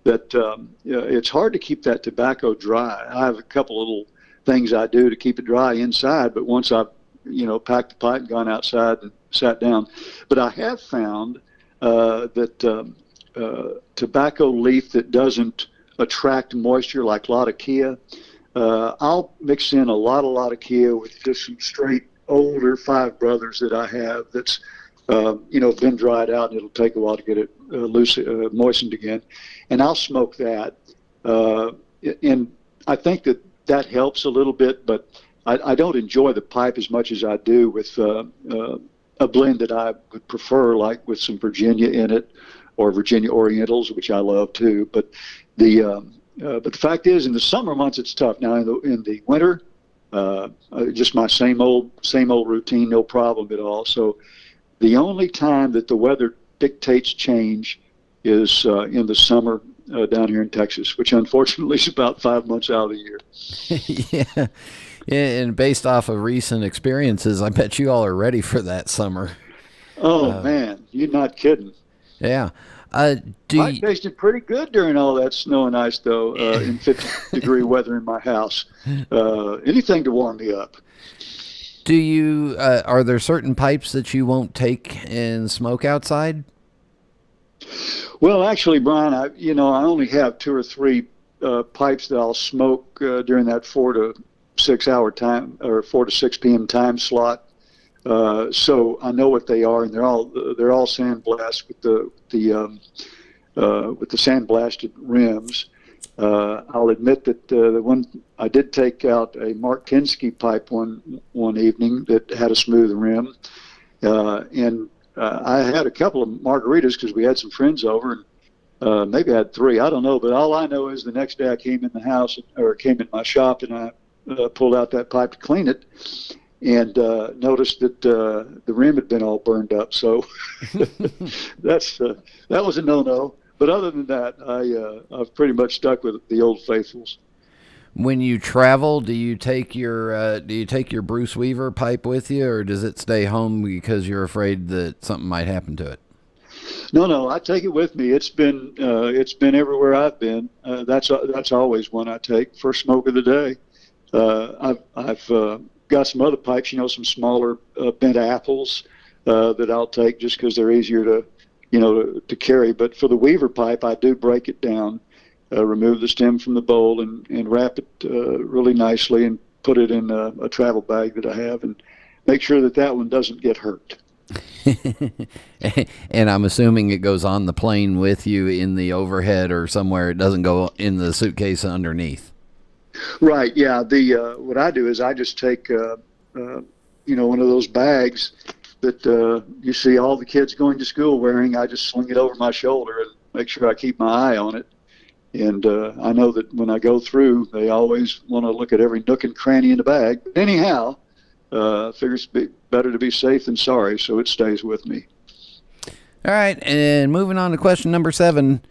[0.05, 3.07] that um, it's hard to keep that tobacco dry.
[3.11, 4.07] I have a couple little
[4.45, 6.89] things I do to keep it dry inside, but once I've
[7.25, 9.87] you know packed the pipe and gone outside and sat down,
[10.29, 11.41] but I have found
[11.81, 12.97] uh, that um,
[13.37, 17.99] uh, tobacco leaf that doesn't attract moisture like Latakia,
[18.55, 22.77] uh, I'll mix in a lot, a lot of Kia with just some straight older
[22.77, 24.61] Five Brothers that I have that's
[25.09, 27.77] um, you know been dried out and it'll take a while to get it uh,
[27.77, 29.23] loose, uh, moistened again,
[29.71, 30.77] and I'll smoke that.
[31.25, 31.73] Uh,
[32.23, 32.53] and
[32.87, 35.09] I think that that helps a little bit, but
[35.47, 38.79] I, I don't enjoy the pipe as much as I do with uh, uh,
[39.21, 42.31] a blend that I would prefer, like with some Virginia in it,
[42.77, 44.89] or Virginia Orientals, which I love too.
[44.93, 45.11] But
[45.57, 48.41] the um, uh, but the fact is, in the summer months, it's tough.
[48.41, 49.63] Now in the in the winter,
[50.13, 53.85] uh, uh, just my same old same old routine, no problem at all.
[53.85, 54.19] So
[54.79, 57.81] the only time that the weather dictates change
[58.25, 62.47] is uh, in the summer uh, down here in Texas, which unfortunately is about five
[62.47, 63.21] months out of the year.
[64.13, 64.47] yeah.
[65.07, 68.89] yeah, and based off of recent experiences, I bet you all are ready for that
[68.89, 69.33] summer.
[69.99, 71.73] Oh uh, man, you're not kidding.
[72.19, 72.51] Yeah.
[72.93, 73.17] Uh,
[73.49, 76.79] do I you, tasted pretty good during all that snow and ice, though, uh, in
[76.79, 78.67] 50 degree weather in my house.
[79.11, 80.77] Uh, anything to warm me up.
[81.85, 82.55] Do you?
[82.59, 86.45] Uh, are there certain pipes that you won't take and smoke outside?
[88.21, 91.07] Well, actually, Brian, I you know I only have two or three
[91.43, 94.15] uh, pipes that I'll smoke uh, during that four to
[94.57, 96.67] six hour time or four to six p.m.
[96.67, 97.49] time slot.
[98.05, 100.25] Uh, so I know what they are, and they're all
[100.57, 102.81] they're all sandblast with the the um,
[103.57, 105.67] uh, with the sandblasted rims.
[106.19, 108.05] Uh, I'll admit that uh, the one
[108.39, 112.91] I did take out a Mark Pinsky pipe one one evening that had a smooth
[112.91, 113.35] rim,
[114.03, 118.25] uh, and uh, I had a couple of margaritas because we had some friends over,
[118.81, 119.79] and maybe I had three.
[119.79, 122.01] I don't know, but all I know is the next day I came in the
[122.01, 123.93] house or came in my shop and I
[124.55, 125.85] pulled out that pipe to clean it,
[126.63, 129.93] and uh, noticed that uh, the rim had been all burned up.
[129.93, 130.25] So
[131.59, 132.15] that's uh,
[132.49, 133.35] that was a no-no.
[133.59, 137.19] But other than that, I uh, I've pretty much stuck with the old faithfuls.
[137.95, 142.07] When you travel, do you take your uh, do you take your Bruce Weaver pipe
[142.07, 145.91] with you, or does it stay home because you're afraid that something might happen to
[145.91, 146.01] it?
[146.93, 148.11] No, no, I take it with me.
[148.11, 150.49] It's been uh, it's been everywhere I've been.
[150.65, 152.57] Uh, that's that's always one I take.
[152.57, 153.57] First smoke of the day.
[154.13, 155.59] Uh, I've I've uh,
[155.93, 158.85] got some other pipes, you know, some smaller uh, bent apples
[159.27, 161.25] uh, that I'll take just because they're easier to,
[161.71, 162.73] you know, to, to, carry.
[162.73, 165.01] But for the Weaver pipe, I do break it down,
[165.53, 169.39] uh, remove the stem from the bowl, and, and wrap it uh, really nicely and
[169.63, 171.81] put it in a, a travel bag that I have and
[172.27, 173.99] make sure that that one doesn't get hurt.
[176.11, 180.11] and I'm assuming it goes on the plane with you in the overhead or somewhere.
[180.11, 182.32] It doesn't go in the suitcase underneath.
[183.21, 183.57] Right.
[183.57, 183.83] Yeah.
[183.83, 185.97] The uh, what I do is I just take uh,
[186.37, 186.61] uh,
[187.05, 188.33] you know one of those bags
[188.81, 191.57] that uh, you see all the kids going to school wearing.
[191.57, 194.57] I just sling it over my shoulder and make sure I keep my eye on
[194.57, 194.67] it.
[195.35, 198.81] And uh, I know that when I go through, they always want to look at
[198.81, 200.21] every nook and cranny in the bag.
[200.25, 200.97] But anyhow,
[201.51, 205.07] uh, figures be better to be safe than sorry, so it stays with me.
[206.25, 208.63] All right, and moving on to question number seven.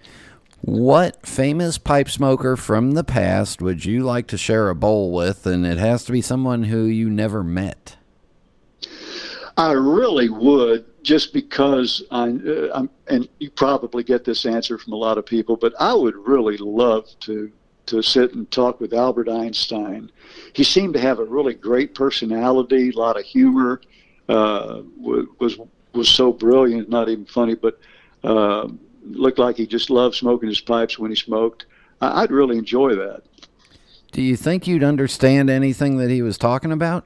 [0.62, 5.47] What famous pipe smoker from the past would you like to share a bowl with?
[5.47, 7.97] And it has to be someone who you never met.
[9.58, 14.97] I really would, just because I, uh, and you probably get this answer from a
[14.97, 17.52] lot of people, but I would really love to
[17.88, 20.12] to sit and talk with Albert Einstein.
[20.54, 23.82] He seemed to have a really great personality, a lot of humor.
[24.30, 25.58] Uh, was
[25.93, 27.80] was so brilliant, not even funny, but.
[28.24, 28.67] Uh,
[29.04, 31.66] looked like he just loved smoking his pipes when he smoked.
[32.02, 33.24] I, would really enjoy that.
[34.12, 37.06] Do you think you'd understand anything that he was talking about?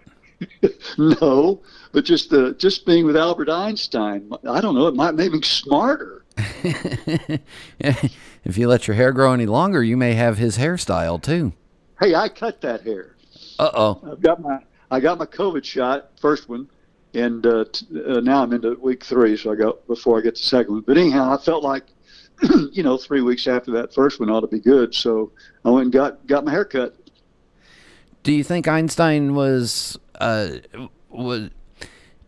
[0.98, 5.32] no, but just uh, just being with Albert Einstein, I don't know, it might make
[5.32, 6.26] me smarter.
[6.64, 11.54] if you let your hair grow any longer, you may have his hairstyle too.
[12.00, 13.16] Hey, I cut that hair.
[13.58, 14.02] Uh oh.
[14.12, 14.60] I've got my
[14.92, 16.68] I got my COVID shot, first one,
[17.16, 20.36] and uh, t- uh, now I'm into week three, so I go before I get
[20.36, 20.84] the second one.
[20.86, 21.84] But anyhow, I felt like,
[22.72, 25.32] you know, three weeks after that first one ought to be good, so
[25.64, 26.96] I went and got got my hair cut.
[28.24, 30.58] Do you think Einstein was uh,
[31.10, 31.50] was?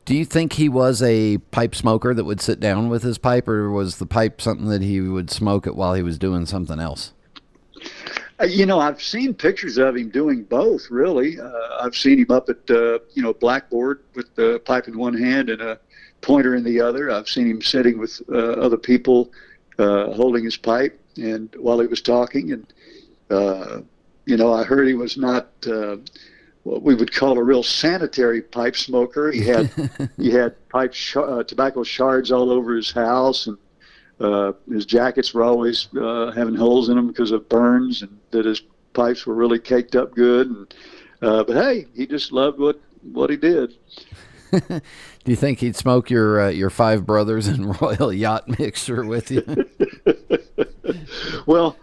[0.06, 3.48] Do you think he was a pipe smoker that would sit down with his pipe,
[3.48, 6.80] or was the pipe something that he would smoke it while he was doing something
[6.80, 7.12] else?
[8.40, 10.92] Uh, you know, I've seen pictures of him doing both.
[10.92, 14.98] Really, uh, I've seen him up at uh, you know blackboard with the pipe in
[14.98, 15.80] one hand and a
[16.22, 17.10] pointer in the other.
[17.10, 19.32] I've seen him sitting with uh, other people,
[19.80, 22.74] uh, holding his pipe, and while he was talking, and
[23.32, 23.82] uh,
[24.26, 25.48] you know, I heard he was not
[26.64, 29.32] what we would call a real sanitary pipe smoker.
[29.32, 29.72] He had
[30.18, 31.14] he had pipe sh-
[31.48, 33.58] tobacco shards all over his house and
[34.20, 38.46] uh, his jackets were always uh, having holes in them because of burns, and that
[38.46, 38.62] his
[38.94, 40.48] pipes were really caked up good.
[40.48, 40.74] And
[41.22, 43.76] uh, but hey, he just loved what what he did.
[44.52, 49.30] Do you think he'd smoke your uh, your five brothers and royal yacht mixture with
[49.30, 49.44] you?
[51.46, 51.78] well,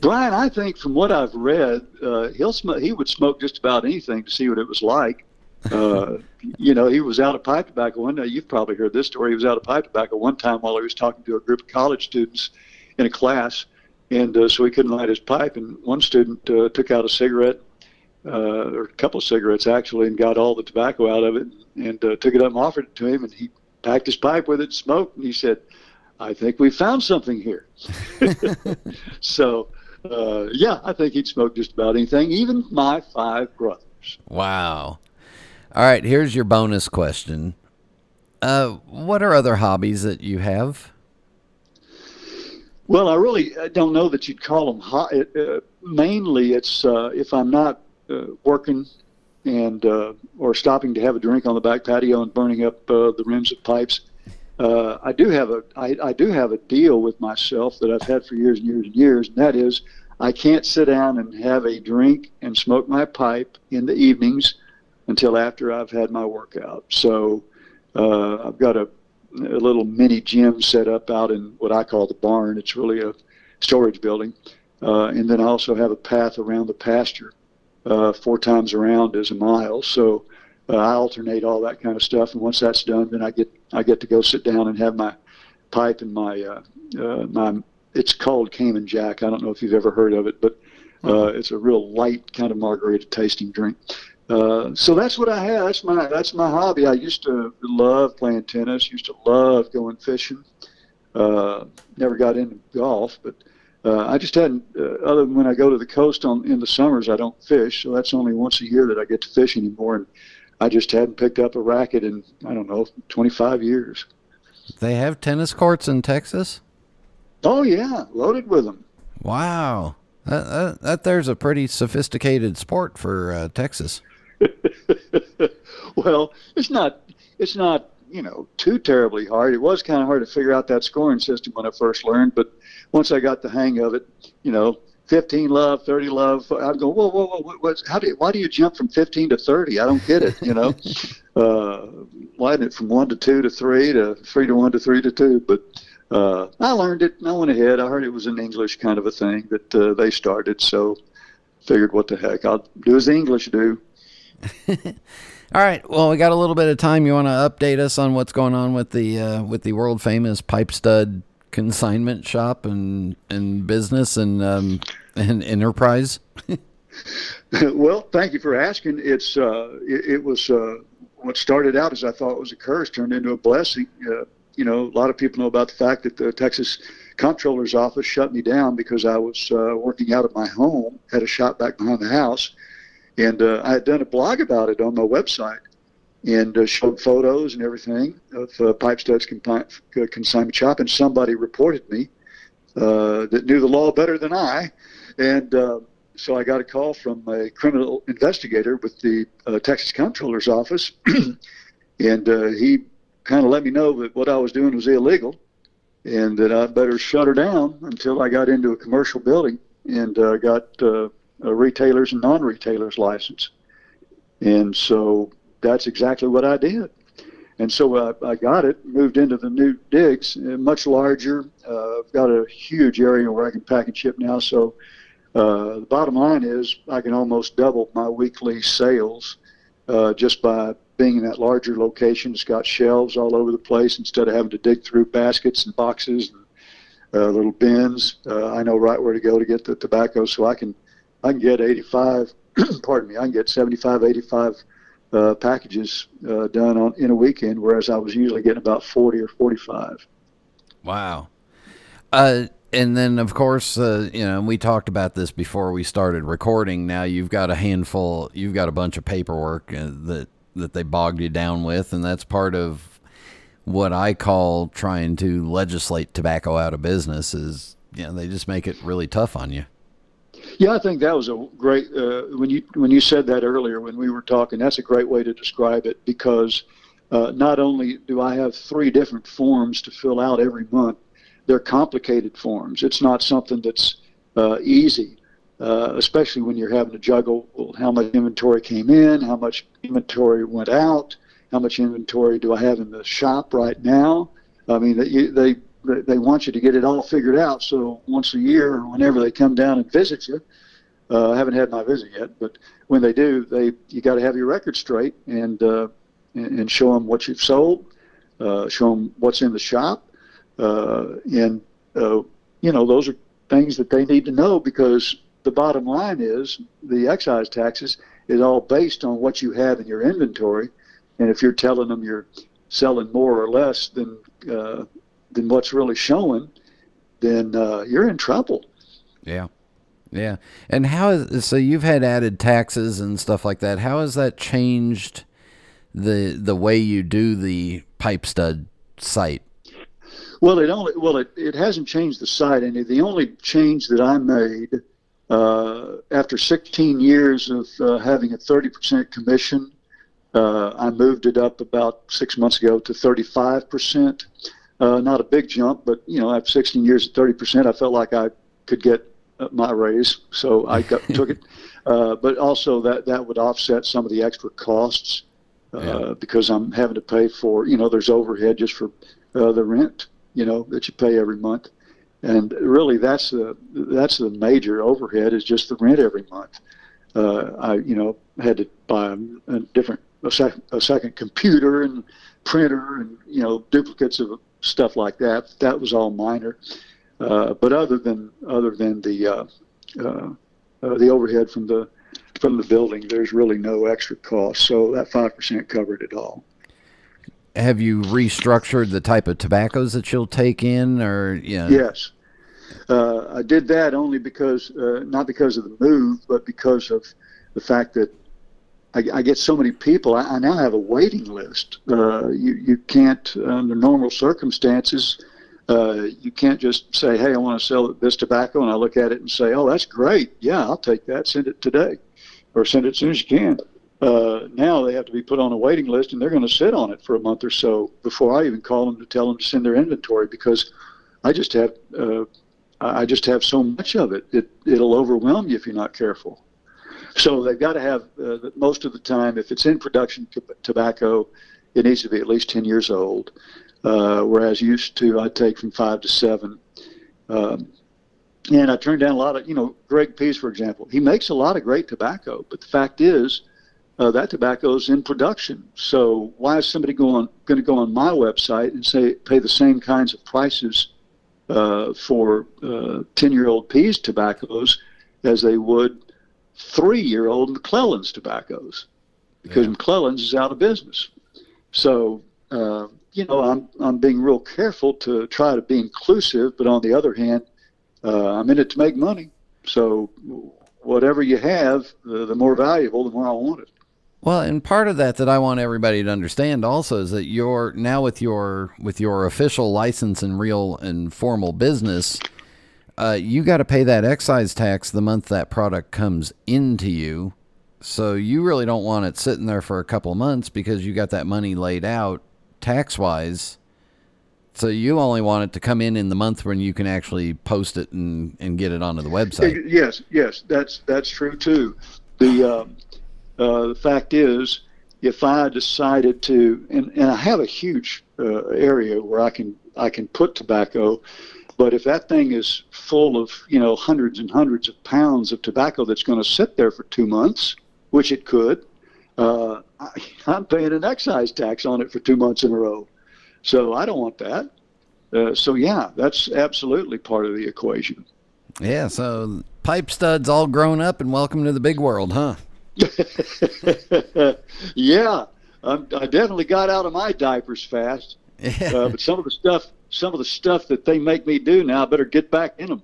[0.00, 3.84] Brian, I think from what I've read, uh, he'll sm- he would smoke just about
[3.84, 5.24] anything to see what it was like.
[5.72, 6.18] Uh,
[6.58, 8.26] you know, he was out of pipe tobacco one day.
[8.26, 9.30] You've probably heard this story.
[9.30, 11.62] He was out of pipe tobacco one time while he was talking to a group
[11.62, 12.50] of college students
[12.98, 13.66] in a class,
[14.10, 15.56] and uh, so he couldn't light his pipe.
[15.56, 17.60] And one student uh, took out a cigarette,
[18.24, 21.46] uh, or a couple of cigarettes actually, and got all the tobacco out of it,
[21.76, 23.50] and uh, took it up and offered it to him, and he
[23.82, 25.58] packed his pipe with it, smoked, and he said,
[26.20, 27.66] "I think we found something here."
[29.20, 29.68] so,
[30.52, 33.82] yeah, I think he'd smoke just about anything, even my five brothers.
[34.28, 34.98] Wow.
[35.76, 37.54] All right, here's your bonus question.
[38.40, 40.90] Uh, what are other hobbies that you have?
[42.86, 45.12] Well, I really don't know that you'd call them hot.
[45.12, 48.86] Uh, mainly, it's uh, if I'm not uh, working
[49.44, 52.90] and uh, or stopping to have a drink on the back patio and burning up
[52.90, 54.00] uh, the rims of pipes.
[54.58, 58.08] Uh, I do have a I, I do have a deal with myself that I've
[58.08, 59.82] had for years and years and years, and that is
[60.20, 64.54] I can't sit down and have a drink and smoke my pipe in the evenings
[65.08, 66.84] until after I've had my workout.
[66.88, 67.44] So
[67.94, 68.88] uh, I've got a,
[69.38, 72.58] a little mini gym set up out in what I call the barn.
[72.58, 73.14] It's really a
[73.60, 74.34] storage building,
[74.82, 77.32] uh, and then I also have a path around the pasture
[77.86, 79.80] uh, four times around is a mile.
[79.80, 80.24] So
[80.68, 83.50] uh, I alternate all that kind of stuff, and once that's done, then I get
[83.72, 85.14] I get to go sit down and have my
[85.70, 86.62] pipe and my uh,
[86.98, 87.54] uh, my.
[87.94, 89.22] It's called Cayman Jack.
[89.22, 90.58] I don't know if you've ever heard of it, but
[91.02, 93.76] uh, it's a real light kind of margarita tasting drink.
[94.28, 95.66] Uh, so that's what I have.
[95.66, 96.86] That's my that's my hobby.
[96.86, 98.90] I used to love playing tennis.
[98.90, 100.44] Used to love going fishing.
[101.14, 101.66] Uh,
[101.96, 103.34] never got into golf, but
[103.84, 104.64] uh, I just hadn't.
[104.76, 107.40] Uh, other than when I go to the coast on in the summers, I don't
[107.42, 107.84] fish.
[107.84, 109.94] So that's only once a year that I get to fish anymore.
[109.94, 110.06] And
[110.60, 114.06] I just hadn't picked up a racket in I don't know 25 years.
[114.80, 116.60] They have tennis courts in Texas.
[117.44, 118.84] Oh yeah, loaded with them.
[119.22, 124.02] Wow, that that, that there's a pretty sophisticated sport for uh, Texas.
[125.96, 127.00] well, it's not.
[127.38, 129.54] It's not you know too terribly hard.
[129.54, 132.34] It was kind of hard to figure out that scoring system when I first learned,
[132.34, 132.52] but
[132.92, 134.06] once I got the hang of it,
[134.42, 136.50] you know, 15 love, 30 love.
[136.52, 139.30] I'd go, whoa, whoa, whoa, what's, how do you, why do you jump from 15
[139.30, 139.78] to 30?
[139.78, 140.74] I don't get it, you know.
[141.36, 141.86] uh,
[142.36, 145.00] why did it from one to two to three to three to one to three
[145.02, 145.40] to two?
[145.40, 145.62] But
[146.10, 147.14] uh, I learned it.
[147.24, 147.80] I went ahead.
[147.80, 150.96] I heard it was an English kind of a thing that uh, they started, so
[151.64, 153.80] figured, what the heck, I'll do as the English do.
[155.54, 155.88] All right.
[155.88, 157.06] Well, we got a little bit of time.
[157.06, 160.02] You want to update us on what's going on with the uh, with the world
[160.02, 164.80] famous pipe stud consignment shop and and business and um,
[165.14, 166.20] and enterprise?
[167.62, 169.00] well, thank you for asking.
[169.02, 170.76] It's uh, it, it, was uh,
[171.16, 173.86] what started out as I thought was a curse turned into a blessing.
[174.06, 174.24] Uh,
[174.56, 176.78] you know, a lot of people know about the fact that the Texas
[177.16, 181.22] Comptroller's office shut me down because I was uh, working out of my home, had
[181.22, 182.54] a shop back behind the house,
[183.18, 185.60] and uh, I had done a blog about it on my website
[186.24, 189.62] and uh, showed photos and everything of uh, Pipe Studs uh,
[190.10, 190.80] Consignment Shop.
[190.80, 192.08] And somebody reported me
[192.76, 194.70] uh, that knew the law better than I.
[195.18, 195.80] And uh,
[196.16, 199.26] so I got a call from a criminal investigator with the
[199.62, 200.92] Texas Comptroller's Office.
[202.00, 202.26] and
[202.58, 202.84] he
[203.24, 205.36] kind of let me know that what I was doing was illegal
[206.04, 210.14] and that I better shut her down until I got into a commercial building and
[210.42, 210.76] got
[211.42, 213.50] a retailer's and non retailer's license.
[214.40, 215.30] And so
[215.60, 216.90] that's exactly what I did.
[217.58, 221.46] And so uh, I got it, moved into the new digs, uh, much larger.
[221.66, 224.38] Uh, I've got a huge area where I can pack and ship now.
[224.38, 224.74] So
[225.34, 229.38] uh, the bottom line is I can almost double my weekly sales
[229.88, 232.32] uh, just by being in that larger location.
[232.32, 235.74] It's got shelves all over the place instead of having to dig through baskets and
[235.76, 236.44] boxes and
[237.14, 238.16] uh, little bins.
[238.26, 240.74] Uh, I know right where to go to get the tobacco, so I can
[241.24, 242.32] I can get 85.
[242.82, 244.54] pardon me, I can get 75, 85
[245.12, 249.20] uh, packages uh, done on in a weekend, whereas I was usually getting about forty
[249.20, 250.06] or forty-five.
[250.84, 251.28] Wow.
[252.12, 256.24] Uh, and then, of course, uh, you know, we talked about this before we started
[256.24, 256.86] recording.
[256.86, 260.82] Now you've got a handful, you've got a bunch of paperwork uh, that that they
[260.82, 263.00] bogged you down with, and that's part of
[263.64, 267.34] what I call trying to legislate tobacco out of business.
[267.34, 269.66] Is you know they just make it really tough on you.
[270.58, 273.80] Yeah, I think that was a great uh, when you when you said that earlier
[273.80, 274.58] when we were talking.
[274.58, 276.64] That's a great way to describe it because
[277.10, 280.98] uh, not only do I have three different forms to fill out every month,
[281.46, 282.82] they're complicated forms.
[282.82, 283.96] It's not something that's
[284.36, 285.18] uh, easy,
[285.60, 289.66] uh, especially when you're having to juggle well, how much inventory came in, how much
[289.82, 291.16] inventory went out,
[291.52, 294.30] how much inventory do I have in the shop right now.
[294.68, 295.60] I mean, they, they
[296.06, 297.62] they want you to get it all figured out.
[297.62, 300.40] So once a year, whenever they come down and visit you,
[301.10, 302.58] uh, I haven't had my visit yet, but
[302.88, 305.88] when they do, they you got to have your record straight and uh,
[306.34, 307.86] and show them what you've sold,
[308.40, 310.08] uh, show them what's in the shop,
[310.58, 311.62] uh, and
[311.94, 312.22] uh,
[312.60, 313.16] you know those are
[313.48, 318.40] things that they need to know because the bottom line is the excise taxes is
[318.40, 320.68] all based on what you have in your inventory,
[321.20, 322.26] and if you're telling them you're
[322.68, 324.18] selling more or less than
[324.50, 324.84] uh,
[325.36, 326.50] than what's really showing,
[327.20, 328.64] then uh, you're in trouble.
[329.22, 329.46] Yeah.
[330.10, 330.36] Yeah.
[330.68, 333.78] And how is so you've had added taxes and stuff like that.
[333.78, 335.24] How has that changed
[335.94, 338.66] the the way you do the pipe stud
[338.98, 339.42] site?
[340.40, 342.82] Well, it only well it, it hasn't changed the site any.
[342.82, 344.82] The only change that I made
[345.28, 349.72] uh, after 16 years of uh, having a 30% commission,
[350.34, 354.24] uh, I moved it up about six months ago to 35%.
[354.78, 357.92] Uh, not a big jump, but you know, after 16 years at 30%, I felt
[357.92, 358.28] like I
[358.66, 359.04] could get
[359.38, 361.38] uh, my raise, so I got, took it.
[361.86, 365.22] Uh, but also that that would offset some of the extra costs
[365.72, 366.14] yeah.
[366.18, 368.90] because I'm having to pay for you know there's overhead just for
[369.32, 371.68] the rent you know that you pay every month
[372.22, 376.60] and really that's the that's the major overhead is just the rent every month.
[377.14, 379.16] Uh, I you know had to buy
[379.48, 382.02] a different a, sec, a second computer and
[382.44, 385.54] printer and you know duplicates of stuff like that.
[385.60, 386.58] That was all minor,
[387.20, 389.44] uh, but other than other than the uh,
[390.00, 390.30] uh,
[390.82, 391.88] uh the overhead from the
[392.40, 394.62] from the building, there's really no extra cost.
[394.62, 396.44] So that five percent covered it all
[397.56, 401.68] have you restructured the type of tobaccos that you'll take in, or you know?
[401.68, 402.12] Yes,
[402.88, 407.04] uh, I did that only because, uh, not because of the move, but because of
[407.54, 408.14] the fact that
[408.96, 410.14] I, I get so many people.
[410.14, 411.78] I, I, now have a waiting list.
[411.90, 415.22] Uh, you you can't under normal circumstances.
[415.68, 418.96] Uh, you can't just say, "Hey, I want to sell this tobacco," and I look
[418.96, 420.32] at it and say, "Oh, that's great.
[420.40, 421.28] Yeah, I'll take that.
[421.28, 421.98] Send it today,
[422.54, 423.58] or send it as soon as you can."
[424.00, 426.54] Uh, now they have to be put on a waiting list and they're going to
[426.54, 429.26] sit on it for a month or so before I even call them to tell
[429.26, 430.70] them to send their inventory because
[431.24, 432.24] I just have uh,
[432.78, 434.26] I just have so much of it.
[434.32, 436.45] It it'll overwhelm you if you're not careful.
[437.16, 440.40] So they've got to have uh, most of the time if it's in production t-
[440.62, 441.26] tobacco,
[441.74, 443.32] it needs to be at least 10 years old.
[443.84, 446.58] Uh, whereas used to I take from five to seven.
[447.28, 447.72] Um,
[448.52, 450.88] and I turned down a lot of, you know, Greg Pease, for example.
[450.90, 453.42] He makes a lot of great tobacco, but the fact is,
[453.98, 455.68] uh, that tobacco is in production.
[455.74, 459.48] So why is somebody going going to go on my website and say pay the
[459.48, 460.88] same kinds of prices
[461.48, 464.82] uh, for uh, ten year old Pease tobaccos
[465.24, 466.05] as they would
[466.56, 468.86] three year old McClelland's tobaccos
[469.42, 469.72] because yeah.
[469.72, 471.08] McClelland's is out of business.
[471.72, 476.66] So uh, you know I'm I'm being real careful to try to be inclusive, but
[476.66, 477.42] on the other hand,
[478.04, 479.30] uh, I'm in it to make money.
[479.64, 480.10] So
[480.80, 483.68] whatever you have, the, the more valuable, the more I want it.
[484.22, 487.72] Well, and part of that that I want everybody to understand also is that you're
[487.76, 492.18] now with your with your official license and real and formal business,
[492.98, 497.34] uh, you got to pay that excise tax the month that product comes into you.
[497.80, 501.10] So you really don't want it sitting there for a couple months because you got
[501.10, 502.22] that money laid out
[502.60, 503.58] tax wise.
[504.54, 507.34] So you only want it to come in in the month when you can actually
[507.34, 509.64] post it and, and get it onto the website.
[509.66, 511.76] Yes, yes, that's that's true too.
[512.18, 512.76] The um,
[513.38, 514.62] uh, the fact is,
[515.02, 519.54] if I decided to, and, and I have a huge uh, area where I can
[519.76, 521.02] I can put tobacco,
[521.56, 525.42] but if that thing is full of you know hundreds and hundreds of pounds of
[525.42, 527.56] tobacco that's going to sit there for two months,
[527.90, 528.64] which it could,
[529.18, 529.88] uh, I,
[530.26, 532.86] I'm paying an excise tax on it for two months in a row.
[533.42, 534.50] So I don't want that.
[535.12, 538.04] Uh, so yeah, that's absolutely part of the equation.
[538.60, 538.88] Yeah.
[538.88, 542.36] So pipe studs all grown up and welcome to the big world, huh?
[544.74, 545.24] yeah,
[545.62, 548.16] um, I definitely got out of my diapers fast.
[548.60, 551.64] Uh, but some of the stuff, some of the stuff that they make me do
[551.64, 552.82] now, I better get back in them.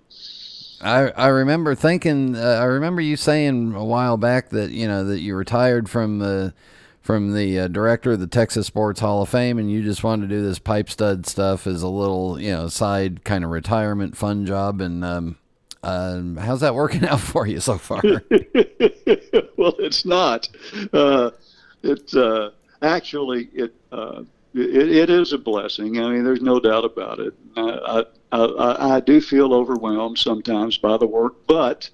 [0.80, 5.04] I I remember thinking, uh, I remember you saying a while back that you know
[5.04, 6.54] that you retired from the
[7.00, 10.28] from the uh, director of the Texas Sports Hall of Fame, and you just wanted
[10.28, 14.16] to do this pipe stud stuff as a little you know side kind of retirement
[14.16, 15.36] fun job, and um,
[15.82, 18.02] um, how's that working out for you so far?
[19.56, 20.48] well, it's not.
[20.92, 21.30] Uh,
[21.82, 22.50] it's uh,
[22.80, 24.22] actually it, uh,
[24.54, 25.98] it, it is a blessing.
[25.98, 27.34] I mean, there's no doubt about it.
[27.56, 31.88] I, I, I do feel overwhelmed sometimes by the work, but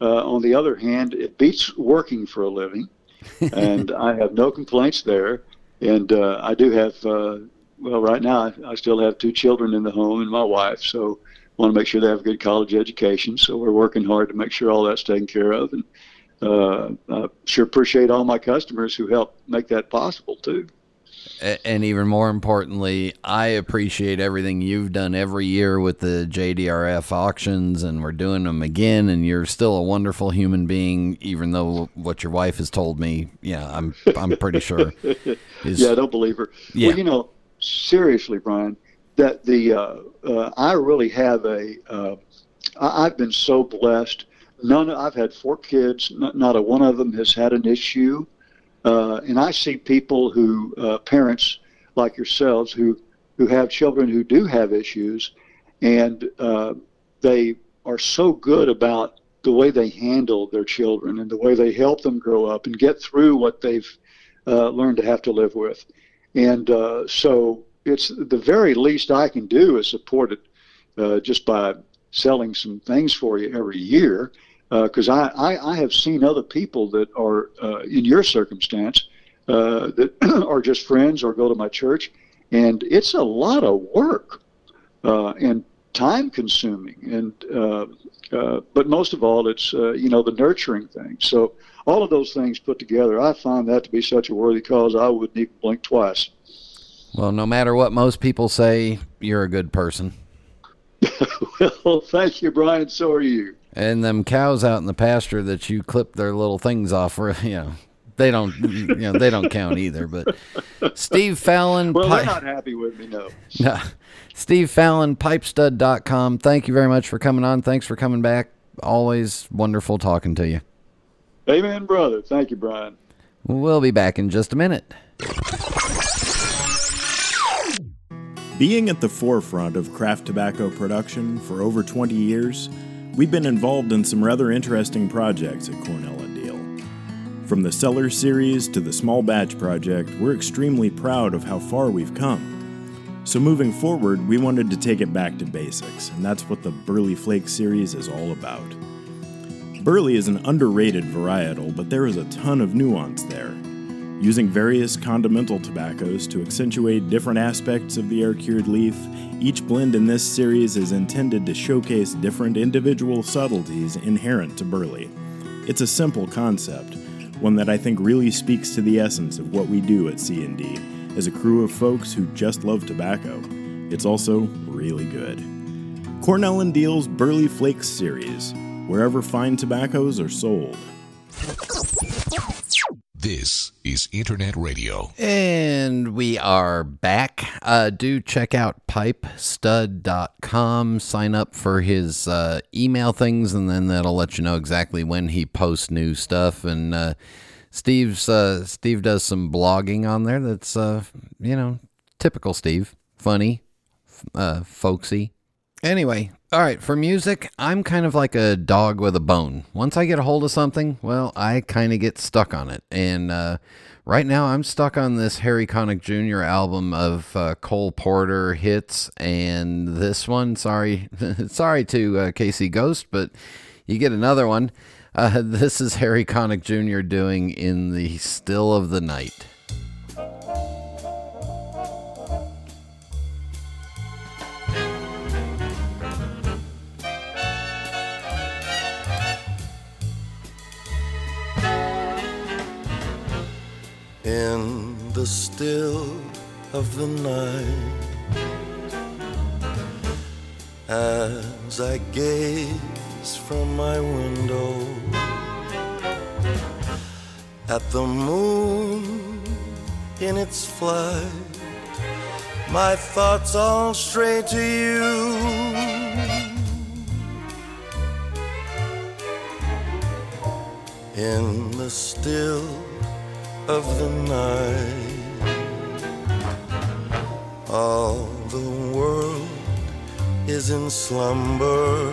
[0.00, 2.88] uh, on the other hand, it beats working for a living,
[3.52, 5.42] and I have no complaints there.
[5.80, 7.38] And uh, I do have, uh,
[7.78, 10.80] well, right now I, I still have two children in the home and my wife,
[10.80, 11.18] so
[11.60, 13.36] want to make sure they have a good college education.
[13.36, 15.72] So we're working hard to make sure all that's taken care of.
[15.72, 15.84] And
[16.42, 20.68] uh, I sure appreciate all my customers who help make that possible too.
[21.40, 27.82] And even more importantly, I appreciate everything you've done every year with the JDRF auctions,
[27.82, 29.08] and we're doing them again.
[29.08, 33.28] And you're still a wonderful human being, even though what your wife has told me,
[33.40, 34.92] yeah, I'm I'm pretty sure.
[35.02, 36.50] Is, yeah, I don't believe her.
[36.74, 36.88] Yeah.
[36.88, 38.76] Well, you know, seriously, Brian,
[39.16, 41.74] that the uh, uh, I really have a.
[41.88, 42.16] Uh,
[42.78, 44.26] I, I've been so blessed.
[44.62, 44.90] None.
[44.90, 46.10] I've had four kids.
[46.14, 48.26] Not, not a one of them has had an issue.
[48.84, 51.58] Uh, and I see people who, uh, parents
[51.96, 52.98] like yourselves, who,
[53.36, 55.32] who have children who do have issues,
[55.82, 56.74] and uh,
[57.20, 61.72] they are so good about the way they handle their children and the way they
[61.72, 63.88] help them grow up and get through what they've
[64.46, 65.84] uh, learned to have to live with.
[66.34, 70.40] And uh, so it's the very least I can do is support it
[70.98, 71.74] uh, just by
[72.10, 74.32] selling some things for you every year
[74.70, 79.08] because uh, I, I, I, have seen other people that are uh, in your circumstance
[79.48, 80.14] uh, that
[80.48, 82.12] are just friends or go to my church,
[82.52, 84.42] and it's a lot of work
[85.04, 87.86] uh, and time consuming, and uh,
[88.32, 91.16] uh, but most of all, it's you know the nurturing thing.
[91.18, 91.54] So
[91.84, 94.94] all of those things put together, I find that to be such a worthy cause.
[94.94, 96.30] I wouldn't even blink twice.
[97.14, 100.12] Well, no matter what most people say, you're a good person.
[101.84, 102.88] well, thank you, Brian.
[102.88, 103.56] So are you.
[103.72, 107.30] And them cows out in the pasture that you clip their little things off, for,
[107.42, 107.72] you know,
[108.16, 110.06] they don't, you know, they don't count either.
[110.06, 110.36] But
[110.94, 111.92] Steve Fallon.
[111.92, 113.28] Well, they're not happy with me, no.
[113.60, 113.78] No.
[114.34, 116.38] Steve Fallon, pipestud.com.
[116.38, 117.62] Thank you very much for coming on.
[117.62, 118.50] Thanks for coming back.
[118.82, 120.60] Always wonderful talking to you.
[121.48, 122.22] Amen, brother.
[122.22, 122.96] Thank you, Brian.
[123.46, 124.94] We'll be back in just a minute.
[128.58, 132.68] Being at the forefront of craft tobacco production for over 20 years,
[133.20, 137.46] We've been involved in some rather interesting projects at Cornell and Diehl.
[137.46, 141.90] From the Cellar series to the Small Batch project, we're extremely proud of how far
[141.90, 143.20] we've come.
[143.24, 146.70] So, moving forward, we wanted to take it back to basics, and that's what the
[146.70, 148.74] Burley Flake series is all about.
[149.84, 153.54] Burley is an underrated varietal, but there is a ton of nuance there.
[154.20, 158.94] Using various condimental tobaccos to accentuate different aspects of the air cured leaf
[159.40, 165.08] each blend in this series is intended to showcase different individual subtleties inherent to Burley.
[165.66, 166.94] It's a simple concept,
[167.40, 170.78] one that I think really speaks to the essence of what we do at C&D
[171.16, 173.40] as a crew of folks who just love tobacco.
[173.90, 175.42] It's also really good.
[176.22, 178.52] Cornell and Diehl's Burley Flakes series,
[178.86, 180.76] wherever fine tobaccos are sold.
[183.20, 185.12] This is Internet Radio.
[185.18, 187.44] And we are back.
[187.60, 191.00] Uh, do check out pipestud.com.
[191.00, 195.28] Sign up for his uh, email things, and then that'll let you know exactly when
[195.28, 196.64] he posts new stuff.
[196.64, 197.12] And uh,
[197.70, 201.04] Steve's uh, Steve does some blogging on there that's, uh,
[201.38, 201.78] you know,
[202.18, 202.96] typical Steve.
[203.16, 203.60] Funny,
[204.34, 205.34] uh, folksy.
[205.82, 209.66] Anyway, all right, for music, I'm kind of like a dog with a bone.
[209.72, 212.82] Once I get a hold of something, well, I kind of get stuck on it.
[212.90, 213.58] And uh,
[214.04, 216.42] right now, I'm stuck on this Harry Connick Jr.
[216.42, 219.12] album of uh, Cole Porter hits.
[219.16, 221.08] And this one, sorry,
[221.46, 223.30] sorry to uh, Casey Ghost, but
[223.86, 224.72] you get another one.
[225.14, 227.02] Uh, this is Harry Connick Jr.
[227.02, 229.46] doing In the Still of the Night.
[244.24, 246.20] In the still
[246.72, 248.00] of the night
[250.88, 254.86] as I gaze from my window
[257.68, 259.40] at the moon
[260.20, 261.26] in its flight.
[262.70, 265.70] My thoughts all stray to you.
[271.16, 272.68] In the still
[273.70, 275.44] of the night.
[277.68, 279.48] All the world
[280.48, 282.12] is in slumber.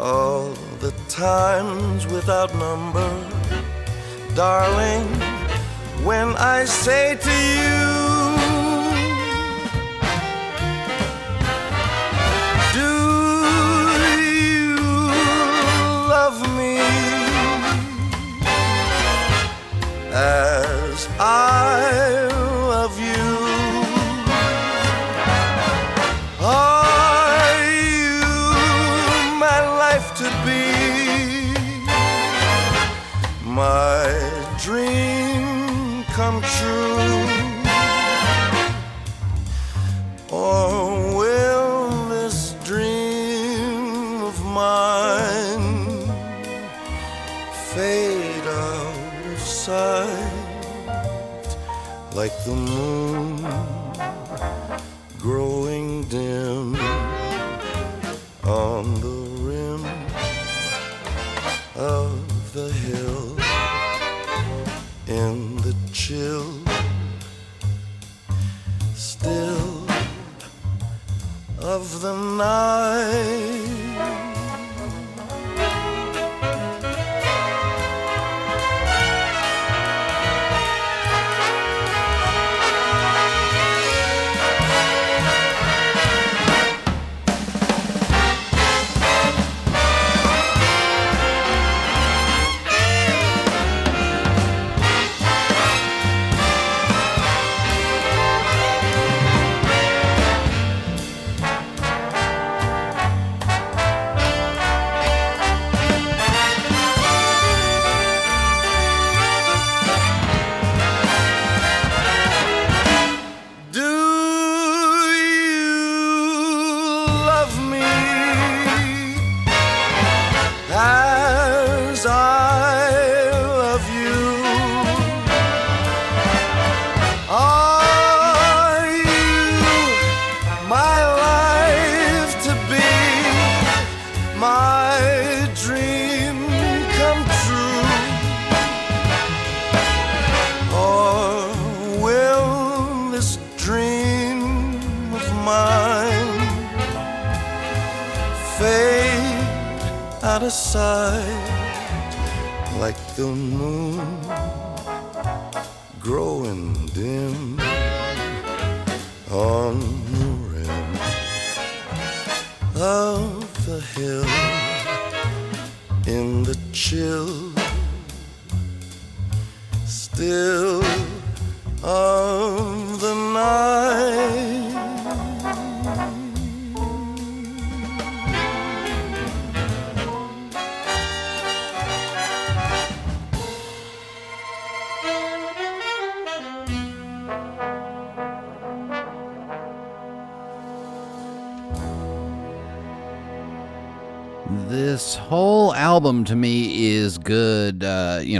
[0.00, 0.48] All
[0.80, 3.10] the times without number.
[4.34, 5.06] Darling,
[6.08, 7.87] when I say to you,
[20.18, 21.47] as I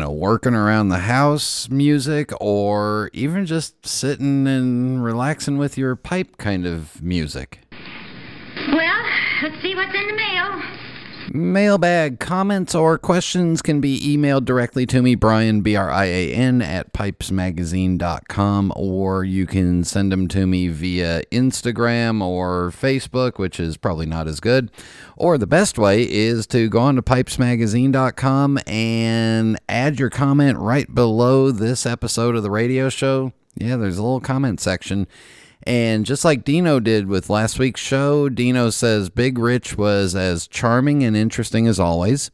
[0.08, 6.36] know, working around the house music or even just sitting and relaxing with your pipe
[6.38, 7.60] kind of music.
[8.72, 9.04] Well,
[9.42, 10.62] let's see what's in the mail.
[11.32, 16.32] Mailbag comments or questions can be emailed directly to me, Brian, B R I A
[16.32, 23.58] N, at pipesmagazine.com, or you can send them to me via Instagram or Facebook, which
[23.60, 24.70] is probably not as good.
[25.16, 30.92] Or the best way is to go on to pipesmagazine.com and add your comment right
[30.94, 33.32] below this episode of the radio show.
[33.56, 35.06] Yeah, there's a little comment section.
[35.68, 40.48] And just like Dino did with last week's show, Dino says Big Rich was as
[40.48, 42.30] charming and interesting as always.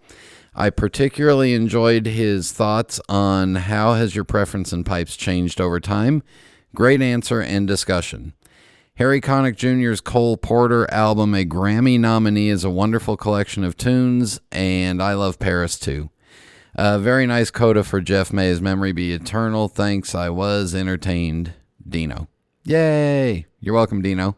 [0.54, 6.22] I particularly enjoyed his thoughts on how has your preference in pipes changed over time.
[6.76, 8.34] Great answer and discussion.
[8.98, 14.38] Harry Connick Jr.'s Cole Porter album, a Grammy nominee, is a wonderful collection of tunes,
[14.52, 16.08] and I love Paris too.
[16.76, 18.46] Uh, very nice coda for Jeff May.
[18.46, 19.66] His memory be eternal.
[19.66, 20.14] Thanks.
[20.14, 21.54] I was entertained.
[21.84, 22.28] Dino.
[22.66, 23.44] Yay!
[23.60, 24.36] You're welcome, Dino.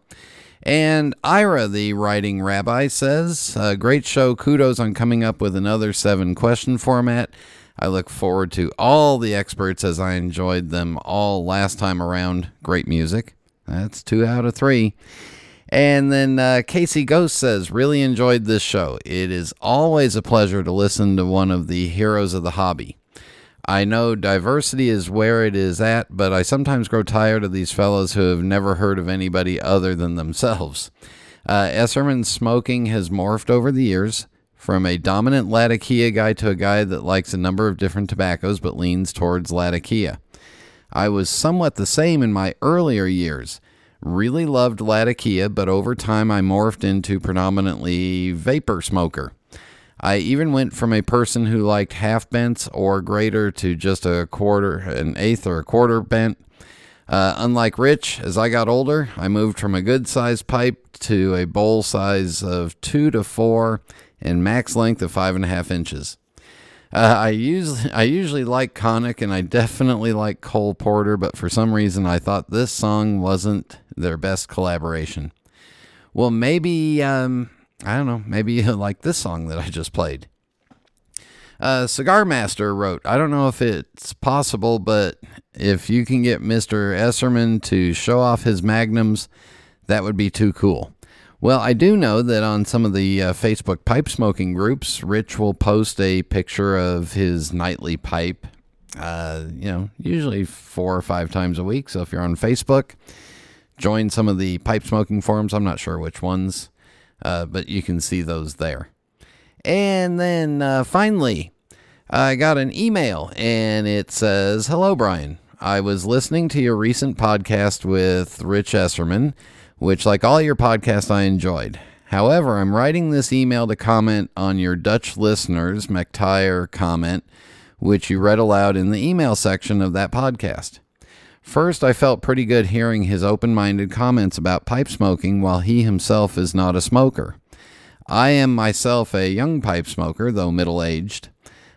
[0.64, 4.34] And Ira, the writing rabbi, says, uh, Great show.
[4.34, 7.30] Kudos on coming up with another seven question format.
[7.78, 12.48] I look forward to all the experts as I enjoyed them all last time around.
[12.64, 13.36] Great music.
[13.64, 14.94] That's two out of three.
[15.68, 18.98] And then uh, Casey Ghost says, Really enjoyed this show.
[19.04, 22.96] It is always a pleasure to listen to one of the heroes of the hobby.
[23.68, 27.72] I know diversity is where it is at, but I sometimes grow tired of these
[27.72, 30.92] fellows who have never heard of anybody other than themselves.
[31.48, 36.54] Uh, Esserman's smoking has morphed over the years from a dominant Latakia guy to a
[36.54, 40.20] guy that likes a number of different tobaccos but leans towards Latakia.
[40.92, 43.60] I was somewhat the same in my earlier years.
[44.00, 49.32] Really loved Latakia, but over time I morphed into predominantly vapor smoker.
[50.00, 54.28] I even went from a person who liked half bents or greater to just a
[54.30, 56.38] quarter, an eighth or a quarter bent.
[57.08, 61.34] Uh, unlike Rich, as I got older, I moved from a good sized pipe to
[61.34, 63.80] a bowl size of two to four
[64.20, 66.18] and max length of five and a half inches.
[66.92, 71.48] Uh, I usually I usually like Connick and I definitely like Cole Porter, but for
[71.48, 75.32] some reason I thought this song wasn't their best collaboration.
[76.14, 77.50] Well, maybe um,
[77.84, 78.22] I don't know.
[78.26, 80.28] Maybe you like this song that I just played.
[81.58, 85.18] Uh, Cigar Master wrote, I don't know if it's possible, but
[85.54, 86.94] if you can get Mr.
[86.94, 89.28] Esserman to show off his magnums,
[89.86, 90.92] that would be too cool.
[91.40, 95.38] Well, I do know that on some of the uh, Facebook pipe smoking groups, Rich
[95.38, 98.46] will post a picture of his nightly pipe,
[98.98, 101.88] uh, you know, usually four or five times a week.
[101.88, 102.92] So if you're on Facebook,
[103.76, 105.52] join some of the pipe smoking forums.
[105.52, 106.70] I'm not sure which ones,
[107.22, 108.90] uh, but you can see those there.
[109.64, 111.52] And then uh, finally,
[112.08, 115.38] I got an email and it says Hello, Brian.
[115.60, 119.32] I was listening to your recent podcast with Rich Esserman,
[119.78, 121.80] which, like all your podcasts, I enjoyed.
[122.06, 127.24] However, I'm writing this email to comment on your Dutch listeners' McTire comment,
[127.78, 130.78] which you read aloud in the email section of that podcast.
[131.46, 135.84] First, I felt pretty good hearing his open minded comments about pipe smoking while he
[135.84, 137.36] himself is not a smoker.
[138.08, 141.30] I am myself a young pipe smoker, though middle aged.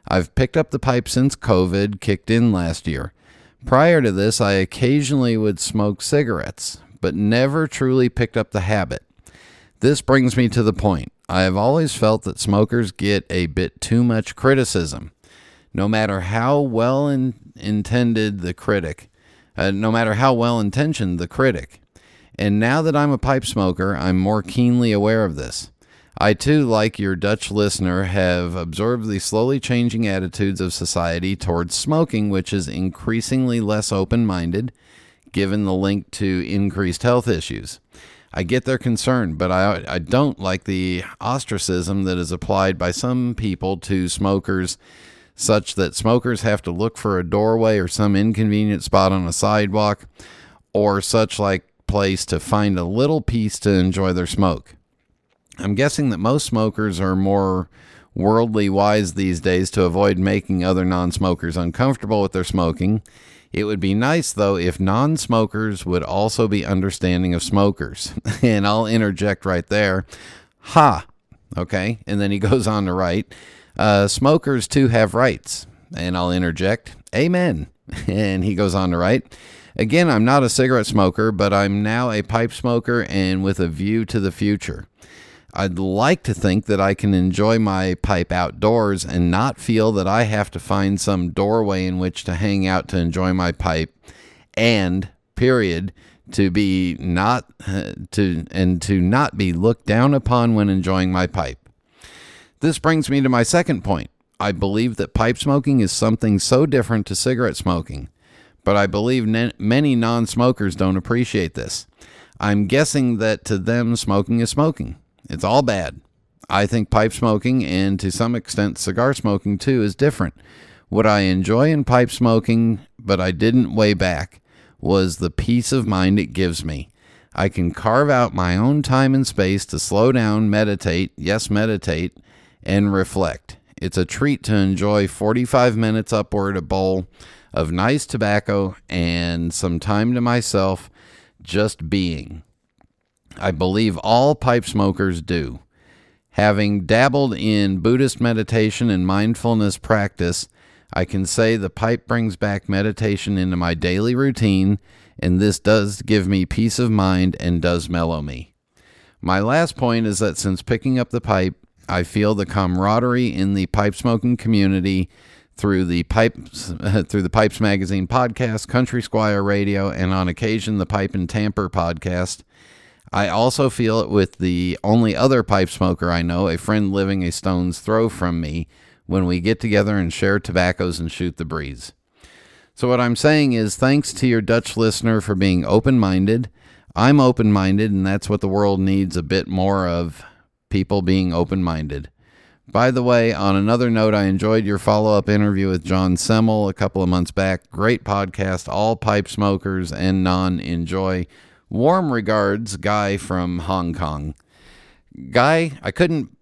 [0.08, 3.14] I've picked up the pipe since COVID kicked in last year.
[3.64, 9.04] Prior to this, I occasionally would smoke cigarettes, but never truly picked up the habit.
[9.82, 11.14] This brings me to the point.
[11.30, 15.12] I have always felt that smokers get a bit too much criticism.
[15.76, 19.09] No matter how well in, intended the critic,
[19.60, 21.82] uh, no matter how well intentioned the critic.
[22.36, 25.70] And now that I'm a pipe smoker, I'm more keenly aware of this.
[26.18, 31.76] I too, like your Dutch listener, have observed the slowly changing attitudes of society towards
[31.76, 34.72] smoking, which is increasingly less open minded,
[35.34, 37.82] given the link to increased health issues.
[38.34, 42.92] I get their concern, but I, I don't like the ostracism that is applied by
[42.92, 44.78] some people to smokers,
[45.40, 49.32] such that smokers have to look for a doorway or some inconvenient spot on a
[49.32, 50.06] sidewalk
[50.74, 54.76] or such like place to find a little peace to enjoy their smoke.
[55.58, 57.70] I'm guessing that most smokers are more
[58.14, 63.02] worldly wise these days to avoid making other non smokers uncomfortable with their smoking.
[63.54, 68.14] It would be nice, though, if non smokers would also be understanding of smokers.
[68.42, 70.06] and I'll interject right there.
[70.60, 71.06] Ha!
[71.58, 72.00] Okay.
[72.06, 73.34] And then he goes on to write
[73.80, 75.66] uh, Smokers too have rights.
[75.96, 77.68] And I'll interject, Amen.
[78.08, 79.36] And he goes on to write
[79.76, 83.68] Again, I'm not a cigarette smoker, but I'm now a pipe smoker and with a
[83.68, 84.88] view to the future.
[85.54, 90.08] I'd like to think that I can enjoy my pipe outdoors and not feel that
[90.08, 93.96] I have to find some doorway in which to hang out to enjoy my pipe
[94.54, 95.94] and period
[96.34, 97.46] to be not
[98.12, 101.59] to and to not be looked down upon when enjoying my pipe.
[102.62, 104.10] This brings me to my second point.
[104.38, 108.10] I believe that pipe smoking is something so different to cigarette smoking,
[108.66, 111.88] but I believe ne- many non-smokers don't appreciate this.
[112.38, 114.98] I'm guessing that to them smoking is smoking.
[115.30, 116.02] It's all bad.
[116.50, 120.34] I think pipe smoking and to some extent cigar smoking too is different.
[120.90, 124.42] What I enjoy in pipe smoking, but I didn't way back,
[124.82, 126.90] was the peace of mind it gives me.
[127.34, 132.18] I can carve out my own time and space to slow down, meditate, yes, meditate,
[132.64, 133.58] and reflect.
[133.82, 137.08] It's a treat to enjoy 45 minutes upward a bowl
[137.54, 140.90] of nice tobacco and some time to myself
[141.42, 142.44] just being.
[143.38, 145.60] I believe all pipe smokers do.
[146.32, 150.48] Having dabbled in Buddhist meditation and mindfulness practice,
[150.94, 154.80] I can say the pipe brings back meditation into my daily routine,
[155.20, 158.56] and this does give me peace of mind and does mellow me.
[159.22, 161.56] My last point is that since picking up the pipe,
[161.90, 165.10] I feel the camaraderie in the pipe smoking community
[165.58, 166.74] through the pipes
[167.08, 171.70] through the Pipes Magazine podcast, Country Squire Radio, and on occasion the Pipe and Tamper
[171.70, 172.44] podcast.
[173.12, 177.24] I also feel it with the only other pipe smoker I know, a friend living
[177.24, 178.68] a stone's throw from me,
[179.08, 181.94] when we get together and share tobaccos and shoot the breeze.
[182.76, 186.50] So, what I'm saying is, thanks to your Dutch listener for being open minded.
[186.96, 190.24] I'm open minded, and that's what the world needs a bit more of
[190.70, 192.10] people being open minded.
[192.72, 196.70] By the way, on another note, I enjoyed your follow up interview with John Semmel
[196.70, 197.70] a couple of months back.
[197.72, 198.68] Great podcast.
[198.68, 201.26] All pipe smokers and non enjoy.
[201.70, 204.36] Warm regards, Guy from Hong Kong.
[205.32, 206.36] Guy, I couldn't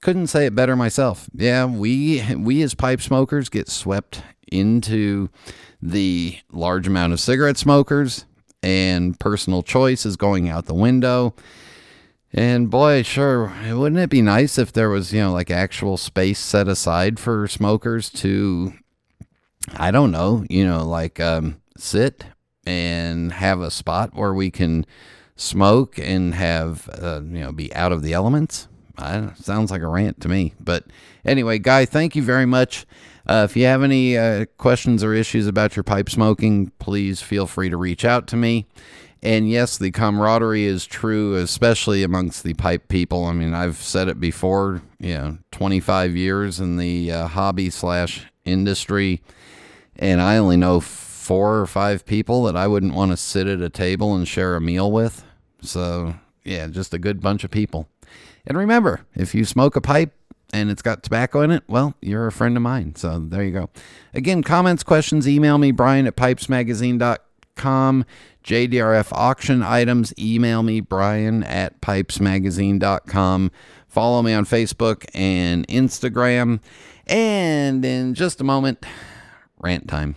[0.00, 1.28] couldn't say it better myself.
[1.34, 4.22] Yeah, we we as pipe smokers get swept
[4.52, 5.28] into
[5.82, 8.26] the large amount of cigarette smokers
[8.62, 11.34] and personal choice is going out the window.
[12.36, 16.40] And boy, sure, wouldn't it be nice if there was, you know, like actual space
[16.40, 18.74] set aside for smokers to,
[19.72, 22.24] I don't know, you know, like um, sit
[22.66, 24.84] and have a spot where we can
[25.36, 28.66] smoke and have, uh, you know, be out of the elements?
[28.98, 30.54] I, sounds like a rant to me.
[30.58, 30.86] But
[31.24, 32.84] anyway, Guy, thank you very much.
[33.28, 37.46] Uh, if you have any uh, questions or issues about your pipe smoking, please feel
[37.46, 38.66] free to reach out to me.
[39.24, 43.24] And yes, the camaraderie is true, especially amongst the pipe people.
[43.24, 48.26] I mean, I've said it before, you know, 25 years in the uh, hobby slash
[48.44, 49.22] industry,
[49.96, 53.62] and I only know four or five people that I wouldn't want to sit at
[53.62, 55.24] a table and share a meal with.
[55.62, 57.88] So, yeah, just a good bunch of people.
[58.46, 60.12] And remember, if you smoke a pipe,
[60.52, 62.94] and it's got tobacco in it, well, you're a friend of mine.
[62.94, 63.70] So there you go.
[64.12, 67.16] Again, comments, questions, email me, Brian at pipesmagazine.com.
[67.56, 73.50] JDRF auction items, email me, Brian at pipesmagazine.com.
[73.88, 76.60] Follow me on Facebook and Instagram.
[77.06, 78.84] And in just a moment,
[79.58, 80.16] rant time.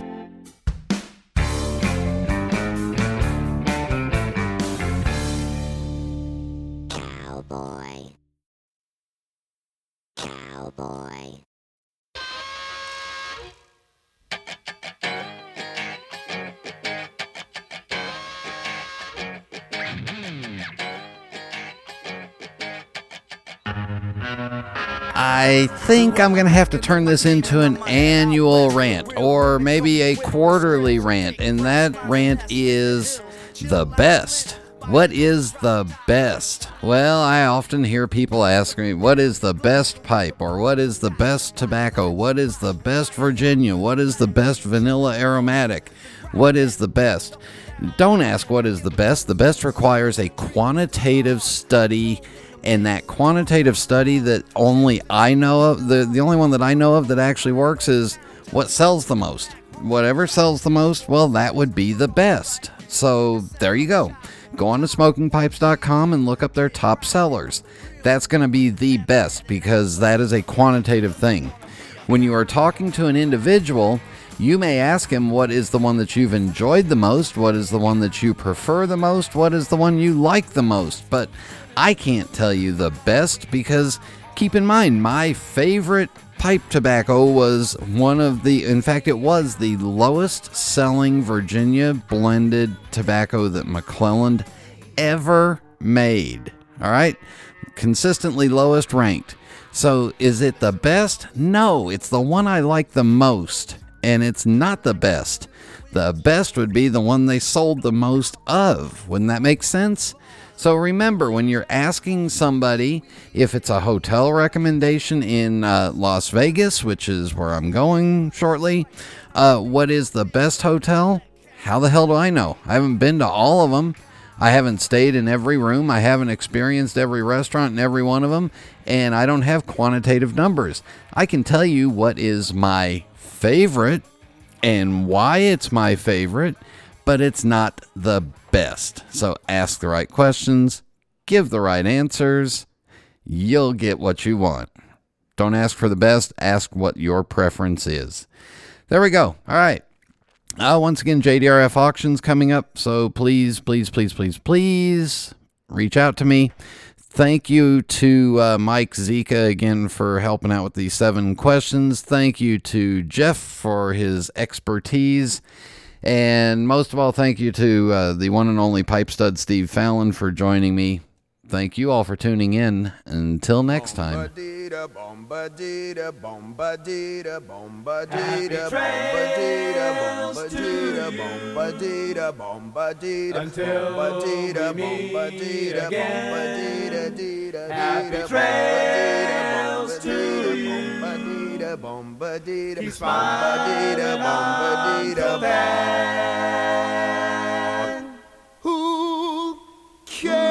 [26.11, 30.17] Think I'm going to have to turn this into an annual rant or maybe a
[30.17, 31.37] quarterly rant.
[31.39, 33.21] And that rant is
[33.61, 34.59] the best.
[34.87, 36.67] What is the best?
[36.81, 40.41] Well, I often hear people ask me, what is the best pipe?
[40.41, 42.09] Or what is the best tobacco?
[42.09, 43.77] What is the best Virginia?
[43.77, 45.91] What is the best vanilla aromatic?
[46.33, 47.37] What is the best?
[47.95, 49.27] Don't ask what is the best.
[49.27, 52.21] The best requires a quantitative study
[52.63, 56.73] and that quantitative study that only I know of, the, the only one that I
[56.73, 58.17] know of that actually works is
[58.51, 59.53] what sells the most.
[59.81, 62.71] Whatever sells the most, well, that would be the best.
[62.87, 64.15] So there you go.
[64.55, 67.63] Go on to smokingpipes.com and look up their top sellers.
[68.03, 71.51] That's going to be the best because that is a quantitative thing.
[72.07, 73.99] When you are talking to an individual,
[74.41, 77.69] you may ask him what is the one that you've enjoyed the most, what is
[77.69, 81.07] the one that you prefer the most, what is the one you like the most.
[81.11, 81.29] But
[81.77, 83.99] I can't tell you the best because
[84.35, 89.57] keep in mind, my favorite pipe tobacco was one of the, in fact, it was
[89.57, 94.47] the lowest selling Virginia blended tobacco that McClelland
[94.97, 96.51] ever made.
[96.81, 97.15] All right?
[97.75, 99.35] Consistently lowest ranked.
[99.71, 101.27] So is it the best?
[101.35, 103.77] No, it's the one I like the most.
[104.03, 105.47] And it's not the best.
[105.91, 109.07] The best would be the one they sold the most of.
[109.09, 110.15] Wouldn't that make sense?
[110.55, 116.83] So remember, when you're asking somebody if it's a hotel recommendation in uh, Las Vegas,
[116.83, 118.85] which is where I'm going shortly,
[119.33, 121.21] uh, what is the best hotel?
[121.63, 122.57] How the hell do I know?
[122.65, 123.95] I haven't been to all of them.
[124.39, 125.91] I haven't stayed in every room.
[125.91, 128.49] I haven't experienced every restaurant in every one of them.
[128.85, 130.81] And I don't have quantitative numbers.
[131.13, 134.03] I can tell you what is my favorite
[134.63, 136.55] and why it's my favorite,
[137.05, 139.03] but it's not the best.
[139.09, 140.83] So ask the right questions,
[141.25, 142.65] give the right answers,
[143.23, 144.69] you'll get what you want.
[145.37, 148.27] Don't ask for the best, ask what your preference is.
[148.89, 149.35] There we go.
[149.47, 149.83] All right.
[150.59, 152.77] Uh, once again, JDRF auctions coming up.
[152.77, 155.33] So please, please, please, please, please
[155.69, 156.51] reach out to me.
[157.13, 161.99] Thank you to uh, Mike Zika again for helping out with the seven questions.
[161.99, 165.41] Thank you to Jeff for his expertise.
[166.01, 169.69] And most of all, thank you to uh, the one and only pipe stud Steve
[169.69, 171.01] Fallon for joining me.
[171.51, 172.93] Thank you all for tuning in.
[173.05, 174.31] Until next time.
[198.63, 199.59] Who
[200.05, 200.50] cares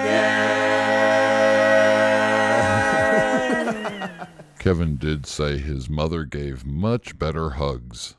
[4.61, 8.13] Kevin did say his mother gave much better hugs.